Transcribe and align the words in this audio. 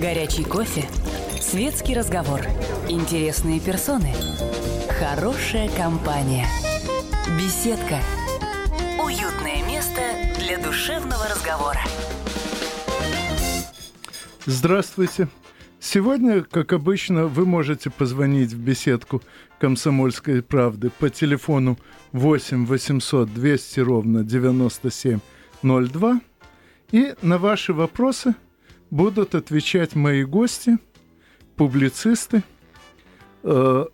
Горячий 0.00 0.42
кофе. 0.42 0.84
Светский 1.40 1.94
разговор. 1.94 2.40
Интересные 2.88 3.60
персоны. 3.60 4.12
Хорошая 4.98 5.68
компания. 5.76 6.46
Беседка. 7.38 8.00
Уютное 9.00 9.64
место 9.64 10.00
для 10.40 10.58
душевного 10.58 11.28
разговора. 11.28 11.78
Здравствуйте. 14.46 15.28
Сегодня, 15.78 16.42
как 16.42 16.72
обычно, 16.72 17.26
вы 17.26 17.46
можете 17.46 17.88
позвонить 17.88 18.52
в 18.52 18.58
беседку 18.58 19.22
«Комсомольской 19.60 20.42
правды» 20.42 20.90
по 20.90 21.08
телефону 21.08 21.78
8 22.10 22.66
800 22.66 23.32
200 23.32 23.80
ровно 23.80 24.24
9702. 24.24 26.20
И 26.90 27.14
на 27.22 27.38
ваши 27.38 27.72
вопросы 27.72 28.34
будут 28.90 29.34
отвечать 29.34 29.94
мои 29.94 30.24
гости, 30.24 30.78
публицисты, 31.56 32.42
э, 33.42 33.84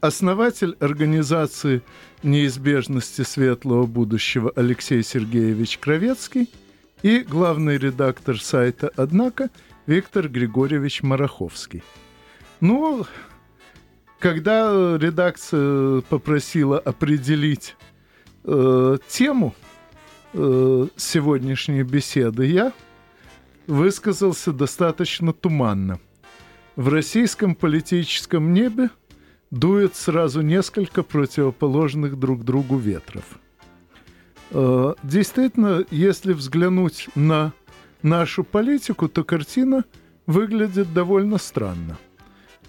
основатель 0.00 0.76
организации 0.80 1.82
неизбежности 2.22 3.22
светлого 3.22 3.86
будущего 3.86 4.52
Алексей 4.56 5.02
Сергеевич 5.02 5.78
Кровецкий 5.78 6.50
и 7.02 7.20
главный 7.20 7.78
редактор 7.78 8.40
сайта 8.40 8.90
«Однако» 8.96 9.50
Виктор 9.86 10.28
Григорьевич 10.28 11.02
Мараховский. 11.02 11.82
Ну, 12.60 13.06
когда 14.18 14.98
редакция 15.00 16.02
попросила 16.02 16.78
определить 16.78 17.74
э, 18.44 18.98
тему 19.08 19.54
э, 20.34 20.86
сегодняшней 20.96 21.82
беседы, 21.82 22.46
я 22.46 22.72
высказался 23.70 24.52
достаточно 24.52 25.32
туманно. 25.32 26.00
В 26.76 26.88
российском 26.88 27.54
политическом 27.54 28.52
небе 28.52 28.90
дует 29.50 29.94
сразу 29.94 30.42
несколько 30.42 31.02
противоположных 31.02 32.18
друг 32.18 32.44
другу 32.44 32.76
ветров. 32.76 33.24
Э, 34.50 34.94
действительно, 35.02 35.84
если 35.90 36.32
взглянуть 36.32 37.08
на 37.14 37.52
нашу 38.02 38.44
политику, 38.44 39.08
то 39.08 39.24
картина 39.24 39.84
выглядит 40.26 40.92
довольно 40.92 41.38
странно. 41.38 41.96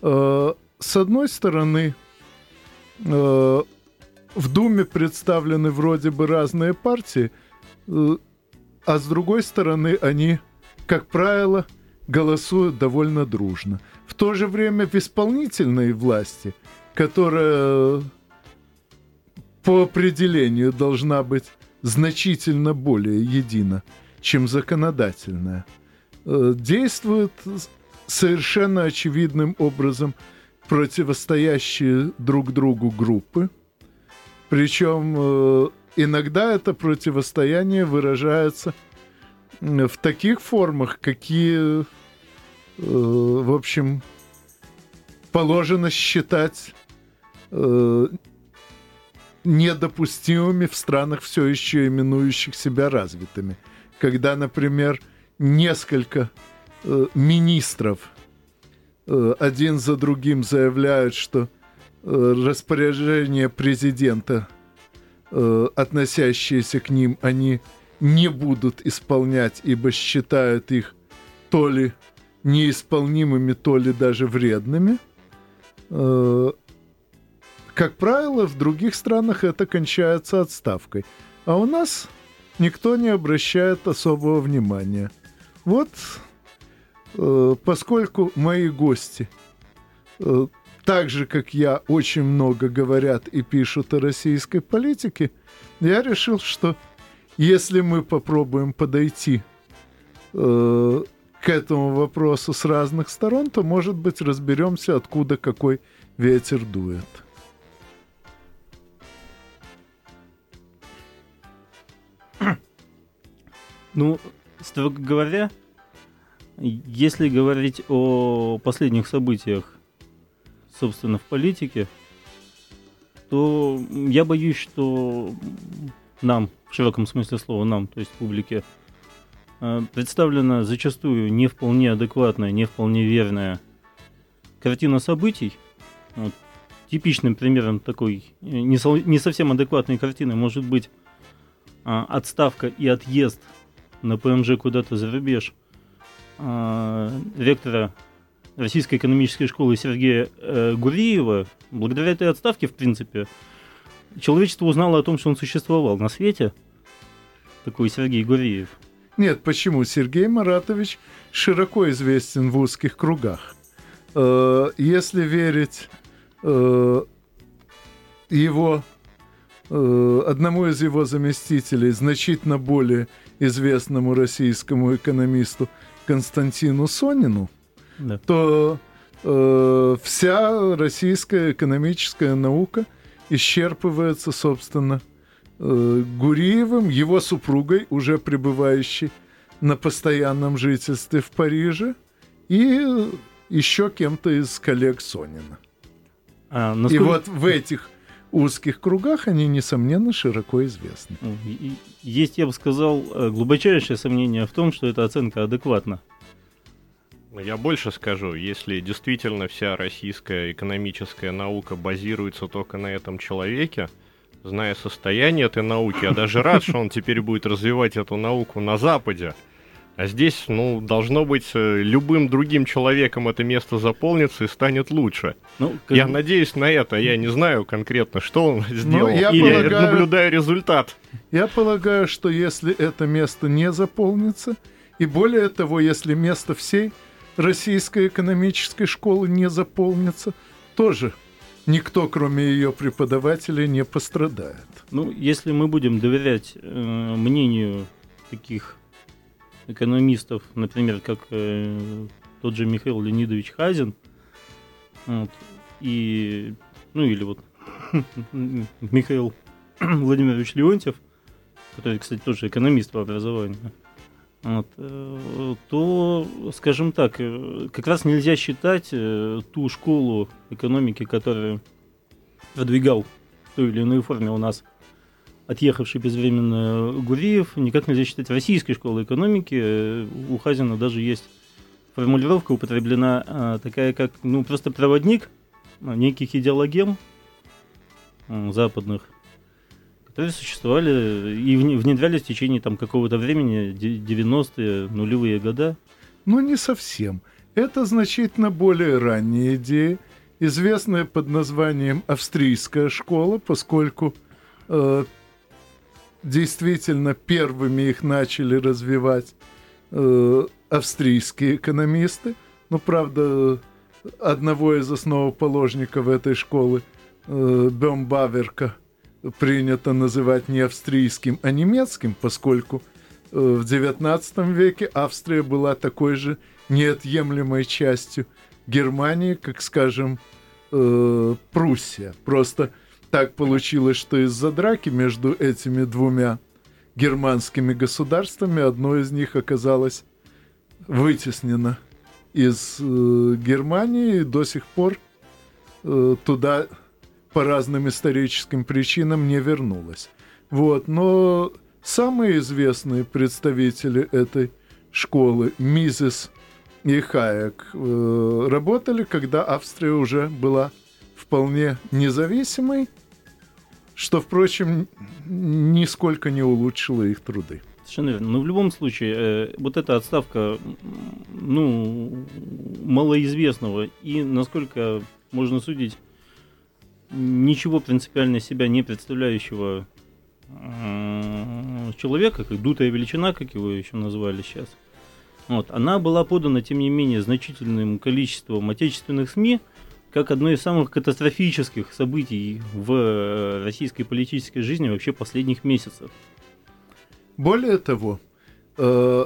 Э, 0.01 0.53
с 0.79 0.95
одной 0.97 1.29
стороны, 1.29 1.95
э, 2.99 3.61
в 4.35 4.53
Думе 4.53 4.85
представлены 4.85 5.71
вроде 5.71 6.11
бы 6.11 6.27
разные 6.27 6.73
партии, 6.73 7.31
а 7.87 8.97
с 8.97 9.05
другой 9.07 9.43
стороны, 9.43 9.97
они, 10.01 10.39
как 10.91 11.07
правило, 11.07 11.65
голосуют 12.09 12.77
довольно 12.77 13.25
дружно. 13.25 13.79
В 14.05 14.13
то 14.13 14.33
же 14.33 14.45
время 14.45 14.85
в 14.85 14.93
исполнительной 14.95 15.93
власти, 15.93 16.53
которая 16.93 18.03
по 19.63 19.83
определению 19.83 20.73
должна 20.73 21.23
быть 21.23 21.45
значительно 21.81 22.73
более 22.73 23.23
едина, 23.23 23.83
чем 24.19 24.49
законодательная, 24.49 25.65
э, 26.25 26.53
действуют 26.57 27.31
совершенно 28.07 28.83
очевидным 28.83 29.55
образом 29.59 30.13
противостоящие 30.67 32.11
друг 32.17 32.51
другу 32.51 32.91
группы. 32.91 33.49
Причем 34.49 35.15
э, 35.17 35.69
иногда 35.95 36.53
это 36.53 36.73
противостояние 36.73 37.85
выражается 37.85 38.73
в 39.61 39.97
таких 39.97 40.41
формах, 40.41 40.99
какие, 40.99 41.81
э, 41.81 41.83
в 42.77 43.53
общем, 43.53 44.01
положено 45.31 45.89
считать 45.89 46.73
недопустимыми 49.43 50.65
в 50.65 50.75
странах, 50.75 51.21
все 51.21 51.45
еще 51.45 51.87
именующих 51.87 52.55
себя 52.55 52.89
развитыми. 52.89 53.57
Когда, 53.99 54.35
например, 54.35 54.99
несколько 55.39 56.29
э, 56.83 57.07
министров 57.13 57.99
э, 59.07 59.33
один 59.39 59.79
за 59.79 59.95
другим 59.95 60.43
заявляют, 60.43 61.15
что 61.15 61.49
э, 62.03 62.33
распоряжения 62.45 63.49
президента, 63.49 64.47
э, 65.31 65.67
относящиеся 65.75 66.79
к 66.79 66.89
ним, 66.89 67.17
они 67.21 67.61
не 68.01 68.27
будут 68.29 68.85
исполнять, 68.85 69.61
ибо 69.63 69.91
считают 69.91 70.71
их 70.71 70.95
то 71.49 71.69
ли 71.69 71.93
неисполнимыми, 72.43 73.53
то 73.53 73.77
ли 73.77 73.93
даже 73.93 74.27
вредными. 74.27 74.97
Э, 75.89 76.51
как 77.73 77.95
правило, 77.95 78.47
в 78.47 78.57
других 78.57 78.95
странах 78.95 79.43
это 79.43 79.65
кончается 79.65 80.41
отставкой. 80.41 81.05
А 81.45 81.55
у 81.55 81.65
нас 81.65 82.09
никто 82.59 82.95
не 82.95 83.09
обращает 83.09 83.87
особого 83.87 84.41
внимания. 84.41 85.11
Вот, 85.63 85.89
э, 87.13 87.55
поскольку 87.63 88.31
мои 88.35 88.69
гости, 88.69 89.29
э, 90.19 90.47
так 90.85 91.11
же, 91.11 91.27
как 91.27 91.53
я, 91.53 91.81
очень 91.87 92.23
много 92.23 92.67
говорят 92.67 93.27
и 93.27 93.43
пишут 93.43 93.93
о 93.93 93.99
российской 93.99 94.59
политике, 94.59 95.29
я 95.79 96.01
решил, 96.01 96.39
что 96.39 96.75
если 97.41 97.81
мы 97.81 98.03
попробуем 98.03 98.71
подойти 98.71 99.41
э, 100.33 101.03
к 101.41 101.49
этому 101.49 101.95
вопросу 101.95 102.53
с 102.53 102.65
разных 102.65 103.09
сторон, 103.09 103.49
то, 103.49 103.63
может 103.63 103.95
быть, 103.95 104.21
разберемся, 104.21 104.95
откуда 104.95 105.37
какой 105.37 105.81
ветер 106.17 106.63
дует. 106.63 107.03
Ну, 113.95 114.19
строго 114.59 115.01
говоря, 115.01 115.49
если 116.59 117.27
говорить 117.27 117.81
о 117.89 118.59
последних 118.63 119.07
событиях, 119.07 119.79
собственно, 120.79 121.17
в 121.17 121.23
политике, 121.23 121.87
то 123.31 123.81
я 123.89 124.25
боюсь, 124.25 124.57
что 124.57 125.33
нам, 126.21 126.51
в 126.71 126.75
широком 126.75 127.05
смысле 127.05 127.37
слова 127.37 127.65
нам, 127.65 127.87
то 127.87 127.99
есть 127.99 128.11
публике, 128.11 128.63
э, 129.59 129.81
представлена 129.93 130.63
зачастую 130.63 131.31
не 131.31 131.47
вполне 131.47 131.91
адекватная, 131.91 132.51
не 132.51 132.65
вполне 132.65 133.05
верная 133.05 133.59
картина 134.61 134.99
событий. 134.99 135.53
Вот. 136.15 136.33
Типичным 136.89 137.35
примером 137.35 137.79
такой 137.79 138.23
э, 138.41 138.45
не, 138.45 139.07
не 139.07 139.19
совсем 139.19 139.51
адекватной 139.51 139.97
картины 139.97 140.35
может 140.35 140.63
быть 140.63 140.89
а, 141.83 142.05
отставка 142.05 142.67
и 142.67 142.87
отъезд 142.87 143.41
на 144.01 144.17
ПМЖ 144.17 144.57
куда-то 144.57 144.95
за 144.95 145.11
рубеж 145.11 145.53
а, 146.37 147.11
ректора 147.37 147.93
Российской 148.55 148.95
экономической 148.95 149.47
школы 149.47 149.75
Сергея 149.75 150.29
э, 150.37 150.75
Гуриева, 150.77 151.47
благодаря 151.71 152.11
этой 152.11 152.29
отставке, 152.29 152.67
в 152.67 152.73
принципе, 152.73 153.27
человечество 154.19 154.65
узнало 154.65 154.99
о 154.99 155.03
том, 155.03 155.17
что 155.17 155.29
он 155.29 155.35
существовал 155.35 155.97
на 155.97 156.09
свете, 156.09 156.53
такой 157.65 157.89
Сергей 157.89 158.23
Гуриев. 158.23 158.69
Нет, 159.17 159.43
почему? 159.43 159.83
Сергей 159.83 160.27
Маратович 160.27 160.97
широко 161.31 161.89
известен 161.89 162.49
в 162.49 162.57
узких 162.57 162.97
кругах. 162.97 163.55
Э, 164.15 164.69
если 164.77 165.21
верить 165.21 165.89
э, 166.43 167.01
его 168.29 168.83
одному 169.69 170.67
из 170.67 170.81
его 170.81 171.05
заместителей, 171.05 171.91
значительно 171.91 172.57
более 172.57 173.07
известному 173.39 174.13
российскому 174.13 174.93
экономисту 174.93 175.69
Константину 176.05 176.87
Сонину, 176.87 177.49
да. 177.97 178.17
то 178.17 178.79
э, 179.23 179.97
вся 180.03 180.75
российская 180.75 181.51
экономическая 181.51 182.35
наука 182.35 182.85
исчерпывается, 183.31 184.31
собственно, 184.31 185.01
э, 185.59 186.03
Гуриевым, 186.19 186.89
его 186.89 187.19
супругой, 187.21 187.87
уже 187.89 188.17
пребывающей 188.17 189.09
на 189.61 189.75
постоянном 189.77 190.57
жительстве 190.57 191.21
в 191.21 191.31
Париже, 191.31 191.95
и 192.49 193.09
еще 193.49 193.89
кем-то 193.89 194.29
из 194.29 194.59
коллег 194.59 195.01
Сонина. 195.01 195.57
А, 196.49 196.75
насколько... 196.75 197.03
И 197.03 197.07
вот 197.07 197.27
в 197.27 197.45
этих 197.45 197.89
узких 198.31 198.81
кругах 198.81 199.27
они, 199.27 199.47
несомненно, 199.47 200.11
широко 200.11 200.65
известны. 200.65 201.17
Есть, 202.01 202.37
я 202.37 202.45
бы 202.45 202.53
сказал, 202.53 203.03
э, 203.13 203.29
глубочайшее 203.29 203.97
сомнение 203.97 204.45
в 204.45 204.51
том, 204.51 204.73
что 204.73 204.87
эта 204.87 205.05
оценка 205.05 205.43
адекватна. 205.43 206.01
Ну, 207.33 207.39
я 207.39 207.55
больше 207.55 207.91
скажу, 207.91 208.33
если 208.33 208.81
действительно 208.81 209.47
вся 209.47 209.77
российская 209.77 210.51
экономическая 210.51 211.31
наука 211.31 211.77
базируется 211.77 212.47
только 212.47 212.77
на 212.77 212.87
этом 212.87 213.17
человеке, 213.17 213.87
зная 214.43 214.75
состояние 214.75 215.45
этой 215.45 215.63
науки, 215.63 216.03
я 216.03 216.11
даже 216.11 216.43
рад, 216.43 216.61
что 216.61 216.77
он 216.79 216.89
теперь 216.89 217.21
будет 217.21 217.45
развивать 217.45 217.95
эту 217.95 218.17
науку 218.17 218.59
на 218.59 218.77
Западе, 218.77 219.33
А 219.95 220.07
здесь, 220.07 220.45
ну, 220.49 220.81
должно 220.81 221.23
быть, 221.23 221.51
э, 221.53 221.81
любым 221.83 222.27
другим 222.27 222.65
человеком 222.65 223.29
это 223.29 223.45
место 223.45 223.77
заполнится 223.77 224.43
и 224.43 224.47
станет 224.49 224.91
лучше. 224.91 225.35
Ну, 225.57 225.77
как... 225.85 225.95
Я 225.95 226.07
надеюсь 226.07 226.55
на 226.55 226.69
это, 226.69 226.97
я 226.97 227.15
не 227.15 227.27
знаю 227.27 227.63
конкретно, 227.63 228.19
что 228.19 228.45
он 228.45 228.65
ну, 228.69 228.75
сделал, 228.75 229.07
я 229.07 229.29
или 229.29 229.53
полагаю, 229.53 229.81
наблюдаю 229.83 230.31
результат. 230.31 230.97
Я 231.31 231.47
полагаю, 231.47 232.09
что 232.09 232.27
если 232.27 232.75
это 232.75 233.05
место 233.05 233.47
не 233.47 233.71
заполнится, 233.71 234.57
и 234.99 235.05
более 235.05 235.47
того, 235.47 235.79
если 235.79 236.13
место 236.13 236.55
всей 236.55 236.91
российской 237.37 238.07
экономической 238.07 238.85
школы 238.85 239.27
не 239.27 239.49
заполнится, 239.49 240.33
тоже 240.75 241.13
никто, 241.65 242.07
кроме 242.07 242.43
ее 242.43 242.71
преподавателей, 242.71 243.67
не 243.67 243.85
пострадает. 243.85 244.65
Ну, 244.91 245.11
если 245.11 245.51
мы 245.51 245.67
будем 245.67 245.99
доверять 245.99 246.53
э, 246.55 247.15
мнению 247.15 247.85
таких 248.29 248.77
экономистов, 249.67 250.43
например, 250.55 250.99
как 250.99 251.19
э, 251.29 252.07
тот 252.41 252.55
же 252.55 252.65
Михаил 252.65 253.01
Леонидович 253.01 253.51
Хазин, 253.51 253.93
вот, 255.05 255.31
и, 255.79 256.53
ну 256.93 257.03
или 257.03 257.23
вот 257.23 257.39
Михаил 258.81 259.33
Владимирович 259.79 260.55
Леонтьев, 260.55 260.95
который, 261.75 261.99
кстати, 261.99 262.21
тоже 262.23 262.47
экономист 262.47 262.91
по 262.91 263.01
образованию, 263.01 263.71
вот, 264.43 264.67
э, 264.77 265.55
то, 265.69 266.27
скажем 266.55 266.91
так, 266.91 267.15
э, 267.19 267.69
как 267.71 267.85
раз 267.85 268.05
нельзя 268.05 268.35
считать 268.35 268.89
э, 268.91 269.41
ту 269.53 269.69
школу 269.69 270.29
экономики, 270.49 271.05
которую 271.05 271.61
продвигал 272.55 273.03
в 273.03 273.55
той 273.55 273.69
или 273.69 273.83
иной 273.83 274.01
форме 274.01 274.31
у 274.31 274.37
нас 274.37 274.63
отъехавший 275.45 276.01
безвременно 276.01 276.91
Гуриев, 276.91 277.55
никак 277.55 277.87
нельзя 277.87 278.03
считать 278.03 278.31
российской 278.31 278.73
школой 278.73 279.03
экономики. 279.03 280.07
У 280.31 280.37
Хазина 280.37 280.75
даже 280.75 281.01
есть 281.01 281.25
формулировка 281.93 282.53
употреблена 282.53 283.59
такая, 283.61 283.93
как 283.93 284.11
ну, 284.23 284.43
просто 284.43 284.71
проводник 284.71 285.29
неких 285.81 286.33
идеологем 286.33 286.95
западных, 288.29 289.03
которые 290.11 290.33
существовали 290.33 291.37
и 291.39 291.55
внедрялись 291.55 292.21
в 292.23 292.25
течение 292.25 292.59
там, 292.59 292.75
какого-то 292.75 293.17
времени, 293.17 293.73
90-е, 293.73 294.89
нулевые 294.91 295.39
года. 295.39 295.77
Ну, 296.25 296.41
не 296.41 296.57
совсем. 296.57 297.21
Это 297.55 297.85
значительно 297.85 298.51
более 298.51 298.97
ранние 298.97 299.55
идеи, 299.55 299.99
известная 300.41 301.05
под 301.05 301.29
названием 301.29 302.03
«Австрийская 302.07 302.89
школа», 302.89 303.37
поскольку 303.37 304.13
э, 304.67 305.05
действительно 306.23 307.13
первыми 307.13 307.83
их 307.83 308.03
начали 308.03 308.55
развивать 308.55 309.33
э, 309.91 310.45
австрийские 310.69 311.55
экономисты. 311.55 312.35
Ну, 312.69 312.79
правда, 312.79 313.59
одного 314.19 314.75
из 314.75 314.91
основоположников 314.91 316.09
этой 316.09 316.35
школы, 316.35 316.81
э, 317.27 317.69
Бембаверка, 317.71 318.75
принято 319.39 319.93
называть 319.93 320.49
не 320.49 320.61
австрийским, 320.61 321.39
а 321.41 321.51
немецким, 321.51 322.15
поскольку 322.19 322.81
э, 323.31 323.39
в 323.39 323.61
XIX 323.61 324.51
веке 324.51 324.89
Австрия 324.93 325.43
была 325.43 325.75
такой 325.75 326.15
же 326.15 326.37
неотъемлемой 326.69 327.65
частью 327.65 328.25
Германии, 328.67 329.35
как, 329.35 329.61
скажем, 329.61 330.19
э, 330.71 331.35
Пруссия. 331.51 332.13
Просто 332.25 332.71
так 333.11 333.35
получилось, 333.35 333.97
что 333.97 334.17
из-за 334.17 334.51
драки 334.51 334.89
между 334.89 335.33
этими 335.33 335.83
двумя 335.83 336.39
германскими 336.95 337.73
государствами 337.73 338.61
одно 338.61 338.97
из 338.97 339.11
них 339.11 339.35
оказалось 339.35 340.03
вытеснено 340.87 341.77
из 342.33 342.77
э, 342.79 343.35
Германии 343.37 344.21
и 344.21 344.23
до 344.23 344.43
сих 344.43 344.65
пор 344.65 344.97
туда 346.25 346.67
по 347.33 347.43
разным 347.43 347.87
историческим 347.87 348.63
причинам 348.63 349.27
не 349.27 349.39
вернулось. 349.39 350.09
Вот, 350.49 350.87
но 350.87 351.53
самые 351.81 352.39
известные 352.39 353.03
представители 353.03 354.07
этой 354.11 354.51
школы, 354.91 355.53
Мизес 355.57 356.29
и 356.83 356.99
Хаек, 356.99 357.67
э, 357.73 358.47
работали, 358.49 359.03
когда 359.03 359.43
Австрия 359.43 359.91
уже 359.91 360.27
была 360.27 360.71
вполне 361.15 361.77
независимой, 361.91 362.89
что, 363.95 364.19
впрочем, 364.19 364.87
нисколько 365.25 366.31
не 366.31 366.43
улучшило 366.43 367.03
их 367.03 367.21
труды. 367.21 367.61
Совершенно 367.83 368.09
верно. 368.09 368.27
Но 368.29 368.41
в 368.41 368.47
любом 368.47 368.71
случае, 368.71 369.15
э, 369.15 369.53
вот 369.57 369.77
эта 369.77 369.95
отставка, 369.95 370.57
ну, 371.31 372.25
малоизвестного 372.83 373.89
и, 374.01 374.23
насколько 374.23 375.01
можно 375.31 375.59
судить, 375.59 375.97
ничего 377.11 377.79
принципиально 377.79 378.39
себя 378.39 378.67
не 378.67 378.83
представляющего 378.83 379.87
человека, 381.97 382.43
как 382.43 382.61
дутая 382.61 382.89
величина, 382.89 383.33
как 383.33 383.53
его 383.53 383.69
еще 383.69 383.95
назвали 383.95 384.41
сейчас, 384.41 384.67
вот, 385.47 385.71
она 385.71 385.99
была 385.99 386.23
подана, 386.23 386.61
тем 386.61 386.79
не 386.79 386.89
менее, 386.89 387.21
значительным 387.21 387.99
количеством 387.99 388.69
отечественных 388.69 389.29
СМИ, 389.29 389.59
как 390.11 390.31
одно 390.31 390.51
из 390.51 390.61
самых 390.61 390.91
катастрофических 390.91 391.93
событий 391.93 392.61
в 392.73 392.93
э, 392.93 393.63
российской 393.63 394.03
политической 394.03 394.61
жизни 394.61 394.89
вообще 394.89 395.13
последних 395.13 395.63
месяцев. 395.63 396.11
Более 397.37 397.77
того, 397.77 398.19
э, 398.77 399.25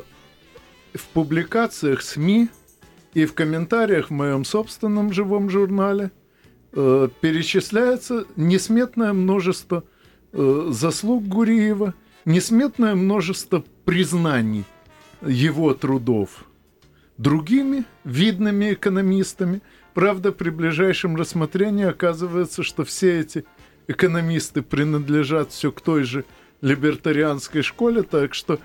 в 0.94 1.08
публикациях 1.14 2.02
СМИ 2.02 2.50
и 3.14 3.26
в 3.26 3.34
комментариях 3.34 4.10
в 4.10 4.14
моем 4.14 4.46
собственном 4.46 5.12
живом 5.12 5.50
журнале 5.50 6.12
э, 6.76 7.10
перечисляется 7.22 8.26
несметное 8.36 9.14
множество 9.14 9.84
заслуг 10.34 11.24
Гуриева, 11.24 11.94
несметное 12.26 12.94
множество 12.94 13.64
признаний 13.86 14.66
его 15.26 15.74
трудов. 15.74 16.44
Другими 17.18 17.86
видными 18.04 18.74
экономистами– 18.74 19.62
Правда, 19.96 20.34
при 20.34 20.50
ближайшем 20.50 21.16
рассмотрении 21.16 21.86
оказывается, 21.86 22.64
что 22.64 22.84
все 22.84 23.22
эти 23.22 23.46
экономисты 23.88 24.62
принадлежат 24.62 25.54
все 25.54 25.72
к 25.72 25.80
той 25.80 26.04
же 26.04 26.26
либертарианской 26.60 27.62
школе, 27.62 28.04
так 28.04 28.34
что 28.34 28.60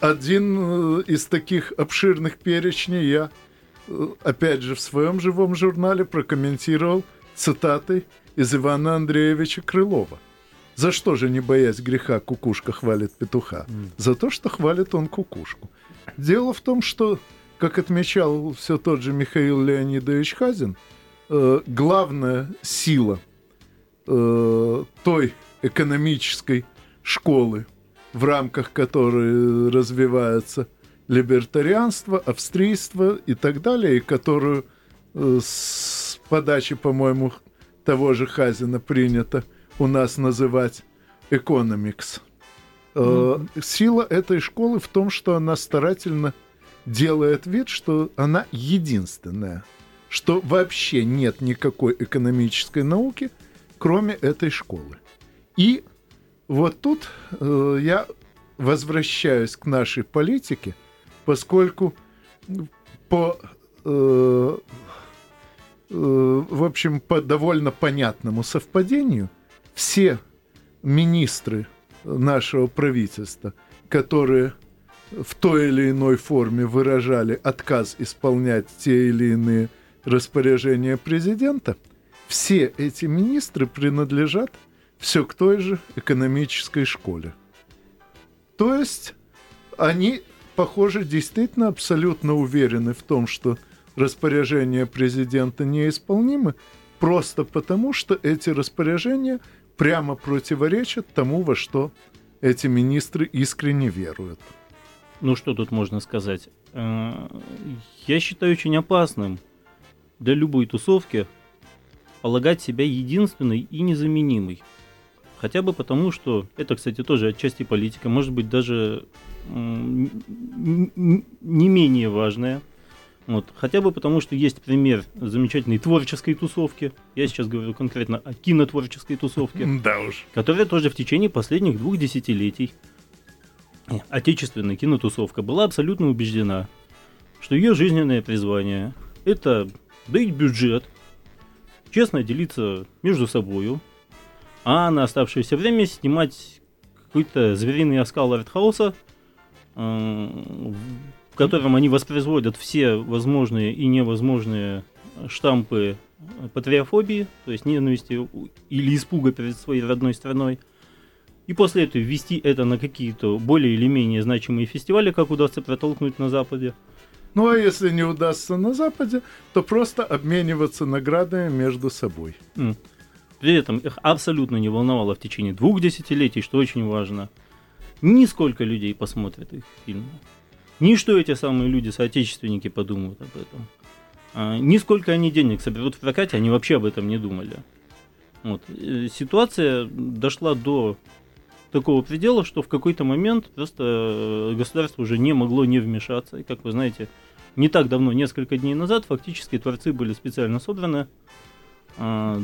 один 0.00 1.00
э, 1.00 1.02
из 1.06 1.26
таких 1.26 1.74
обширных 1.76 2.38
перечней 2.38 3.06
я, 3.06 3.30
э, 3.88 4.08
опять 4.22 4.62
же, 4.62 4.74
в 4.74 4.80
своем 4.80 5.20
живом 5.20 5.54
журнале 5.54 6.06
прокомментировал 6.06 7.04
цитатой 7.34 8.06
из 8.36 8.54
Ивана 8.54 8.96
Андреевича 8.96 9.62
Крылова. 9.62 10.18
За 10.76 10.90
что 10.90 11.14
же, 11.14 11.30
не 11.30 11.40
боясь 11.40 11.80
греха, 11.80 12.20
кукушка 12.20 12.72
хвалит 12.72 13.12
петуха? 13.12 13.66
За 13.96 14.14
то, 14.14 14.30
что 14.30 14.48
хвалит 14.48 14.94
он 14.94 15.06
кукушку. 15.06 15.70
Дело 16.16 16.52
в 16.52 16.60
том, 16.60 16.82
что 16.82 17.18
как 17.58 17.78
отмечал 17.78 18.52
все 18.52 18.76
тот 18.76 19.02
же 19.02 19.12
Михаил 19.12 19.62
Леонидович 19.62 20.34
Хазин, 20.34 20.76
э, 21.28 21.60
главная 21.66 22.52
сила 22.62 23.20
э, 24.06 24.84
той 25.04 25.34
экономической 25.62 26.64
школы, 27.02 27.66
в 28.12 28.24
рамках 28.24 28.72
которой 28.72 29.70
развивается 29.70 30.68
либертарианство, 31.08 32.18
австрийство 32.18 33.18
и 33.26 33.34
так 33.34 33.62
далее, 33.62 33.98
и 33.98 34.00
которую 34.00 34.66
э, 35.14 35.38
с 35.42 36.03
подачи, 36.28 36.74
по-моему, 36.74 37.32
того 37.84 38.14
же 38.14 38.26
Хазина 38.26 38.80
принято 38.80 39.44
у 39.78 39.86
нас 39.86 40.16
называть 40.16 40.82
экономикс. 41.30 42.20
Mm-hmm. 42.94 43.62
Сила 43.62 44.06
этой 44.08 44.40
школы 44.40 44.78
в 44.78 44.88
том, 44.88 45.10
что 45.10 45.34
она 45.34 45.56
старательно 45.56 46.32
делает 46.86 47.46
вид, 47.46 47.68
что 47.68 48.10
она 48.16 48.46
единственная, 48.52 49.64
что 50.08 50.40
вообще 50.40 51.04
нет 51.04 51.40
никакой 51.40 51.96
экономической 51.98 52.82
науки, 52.82 53.30
кроме 53.78 54.14
этой 54.14 54.50
школы. 54.50 54.98
И 55.56 55.84
вот 56.48 56.80
тут 56.80 57.08
э, 57.40 57.78
я 57.80 58.06
возвращаюсь 58.58 59.56
к 59.56 59.66
нашей 59.66 60.04
политике, 60.04 60.74
поскольку 61.24 61.94
по, 63.08 63.38
э, 63.42 63.48
э, 63.84 64.58
в 65.90 66.64
общем, 66.64 67.00
по 67.00 67.20
довольно 67.20 67.70
понятному 67.70 68.42
совпадению 68.42 69.30
все 69.74 70.18
министры 70.82 71.66
нашего 72.04 72.66
правительства, 72.66 73.54
которые 73.88 74.54
в 75.10 75.34
той 75.34 75.68
или 75.68 75.90
иной 75.90 76.16
форме 76.16 76.66
выражали 76.66 77.38
отказ 77.42 77.96
исполнять 77.98 78.66
те 78.78 79.08
или 79.08 79.32
иные 79.32 79.68
распоряжения 80.04 80.96
президента, 80.96 81.76
все 82.26 82.72
эти 82.76 83.06
министры 83.06 83.66
принадлежат 83.66 84.50
все 84.98 85.24
к 85.24 85.34
той 85.34 85.58
же 85.58 85.78
экономической 85.96 86.84
школе. 86.84 87.34
То 88.56 88.74
есть 88.74 89.14
они 89.76 90.22
похоже, 90.54 91.04
действительно 91.04 91.68
абсолютно 91.68 92.34
уверены 92.34 92.94
в 92.94 93.02
том, 93.02 93.26
что 93.26 93.58
распоряжения 93.96 94.86
президента 94.86 95.64
неисполнимы, 95.64 96.54
просто 96.98 97.44
потому, 97.44 97.92
что 97.92 98.18
эти 98.22 98.50
распоряжения 98.50 99.40
прямо 99.76 100.14
противоречат 100.14 101.06
тому, 101.14 101.42
во 101.42 101.54
что 101.54 101.92
эти 102.40 102.66
министры 102.66 103.26
искренне 103.26 103.88
веруют. 103.88 104.40
Ну 105.20 105.36
что 105.36 105.54
тут 105.54 105.70
можно 105.70 106.00
сказать? 106.00 106.48
Э, 106.72 107.28
я 108.06 108.20
считаю 108.20 108.52
очень 108.52 108.76
опасным 108.76 109.38
для 110.18 110.34
любой 110.34 110.66
тусовки 110.66 111.26
полагать 112.20 112.60
себя 112.60 112.84
единственной 112.84 113.66
и 113.70 113.82
незаменимой. 113.82 114.62
Хотя 115.36 115.60
бы 115.60 115.74
потому, 115.74 116.10
что 116.10 116.46
это, 116.56 116.74
кстати, 116.74 117.02
тоже 117.02 117.28
отчасти 117.28 117.64
политика, 117.64 118.08
может 118.08 118.32
быть, 118.32 118.48
даже 118.48 119.04
не 119.50 120.10
менее 121.42 122.08
важная. 122.08 122.62
Вот. 123.26 123.46
Хотя 123.56 123.80
бы 123.80 123.90
потому, 123.90 124.20
что 124.20 124.34
есть 124.34 124.60
пример 124.60 125.04
замечательной 125.14 125.78
творческой 125.78 126.34
тусовки. 126.34 126.92
Я 127.14 127.26
сейчас 127.26 127.46
говорю 127.46 127.72
конкретно 127.74 128.18
о 128.18 128.34
кинотворческой 128.34 129.16
тусовке. 129.16 129.66
Да 129.84 130.00
уж. 130.00 130.26
Которая 130.34 130.66
тоже 130.66 130.90
в 130.90 130.94
течение 130.94 131.30
последних 131.30 131.78
двух 131.78 131.96
десятилетий 131.96 132.72
отечественная 134.08 134.76
кинотусовка 134.76 135.42
была 135.42 135.64
абсолютно 135.64 136.08
убеждена, 136.08 136.68
что 137.40 137.54
ее 137.54 137.74
жизненное 137.74 138.22
призвание– 138.22 138.94
это 139.24 139.68
дать 140.08 140.30
бюджет, 140.30 140.84
честно 141.90 142.22
делиться 142.22 142.86
между 143.02 143.26
собою, 143.26 143.80
а 144.64 144.90
на 144.90 145.02
оставшееся 145.04 145.56
время 145.56 145.86
снимать 145.86 146.60
какой-то 147.06 147.54
звериный 147.54 148.00
оскал 148.00 148.32
артхауса, 148.32 148.94
э, 149.76 150.72
в 151.34 151.36
котором 151.36 151.74
они 151.74 151.88
воспроизводят 151.88 152.56
все 152.56 152.94
возможные 152.94 153.74
и 153.74 153.86
невозможные 153.86 154.84
штампы 155.26 155.96
патриофобии, 156.52 157.26
то 157.44 157.50
есть 157.50 157.66
ненависти 157.66 158.28
или 158.70 158.94
испуга 158.94 159.32
перед 159.32 159.56
своей 159.56 159.82
родной 159.82 160.14
страной. 160.14 160.60
И 161.48 161.52
после 161.52 161.84
этого 161.84 162.00
ввести 162.00 162.38
это 162.38 162.64
на 162.64 162.78
какие-то 162.78 163.36
более 163.38 163.74
или 163.74 163.88
менее 163.88 164.22
значимые 164.22 164.66
фестивали, 164.66 165.10
как 165.10 165.32
удастся 165.32 165.60
протолкнуть 165.60 166.20
на 166.20 166.30
Западе. 166.30 166.72
Ну 167.34 167.48
а 167.48 167.58
если 167.58 167.90
не 167.90 168.04
удастся 168.04 168.56
на 168.56 168.72
Западе, 168.72 169.20
то 169.52 169.64
просто 169.64 170.04
обмениваться 170.04 170.86
наградами 170.86 171.52
между 171.52 171.90
собой. 171.90 172.36
Mm. 172.54 172.76
При 173.40 173.54
этом 173.54 173.78
их 173.78 173.98
абсолютно 174.02 174.56
не 174.56 174.68
волновало 174.68 175.16
в 175.16 175.18
течение 175.18 175.52
двух 175.52 175.80
десятилетий, 175.80 176.42
что 176.42 176.58
очень 176.58 176.86
важно. 176.86 177.28
Ни 178.02 178.24
сколько 178.26 178.62
людей 178.62 178.94
посмотрят 178.94 179.52
их 179.52 179.64
фильмы. 179.84 180.10
Ни 180.80 180.96
что 180.96 181.18
эти 181.18 181.34
самые 181.34 181.68
люди, 181.68 181.90
соотечественники, 181.90 182.68
подумают 182.68 183.20
об 183.20 183.28
этом. 183.28 183.66
А, 184.34 184.52
они 184.54 185.30
денег 185.30 185.60
соберут 185.60 185.94
в 185.94 186.00
прокате, 186.00 186.36
они 186.36 186.50
вообще 186.50 186.76
об 186.76 186.84
этом 186.84 187.08
не 187.08 187.18
думали. 187.18 187.56
Вот. 188.42 188.62
Э, 188.68 189.08
ситуация 189.12 189.86
дошла 189.86 190.54
до 190.54 190.96
такого 191.70 192.02
предела, 192.02 192.44
что 192.44 192.62
в 192.62 192.68
какой-то 192.68 193.04
момент 193.04 193.50
просто 193.50 193.82
э, 193.82 194.54
государство 194.56 195.02
уже 195.02 195.18
не 195.18 195.32
могло 195.32 195.64
не 195.64 195.78
вмешаться. 195.78 196.38
И, 196.38 196.42
как 196.42 196.64
вы 196.64 196.72
знаете, 196.72 197.08
не 197.56 197.68
так 197.68 197.88
давно, 197.88 198.12
несколько 198.12 198.56
дней 198.58 198.74
назад, 198.74 199.04
фактически 199.06 199.58
творцы 199.58 199.92
были 199.92 200.12
специально 200.12 200.58
собраны 200.58 201.06
а, 201.96 202.40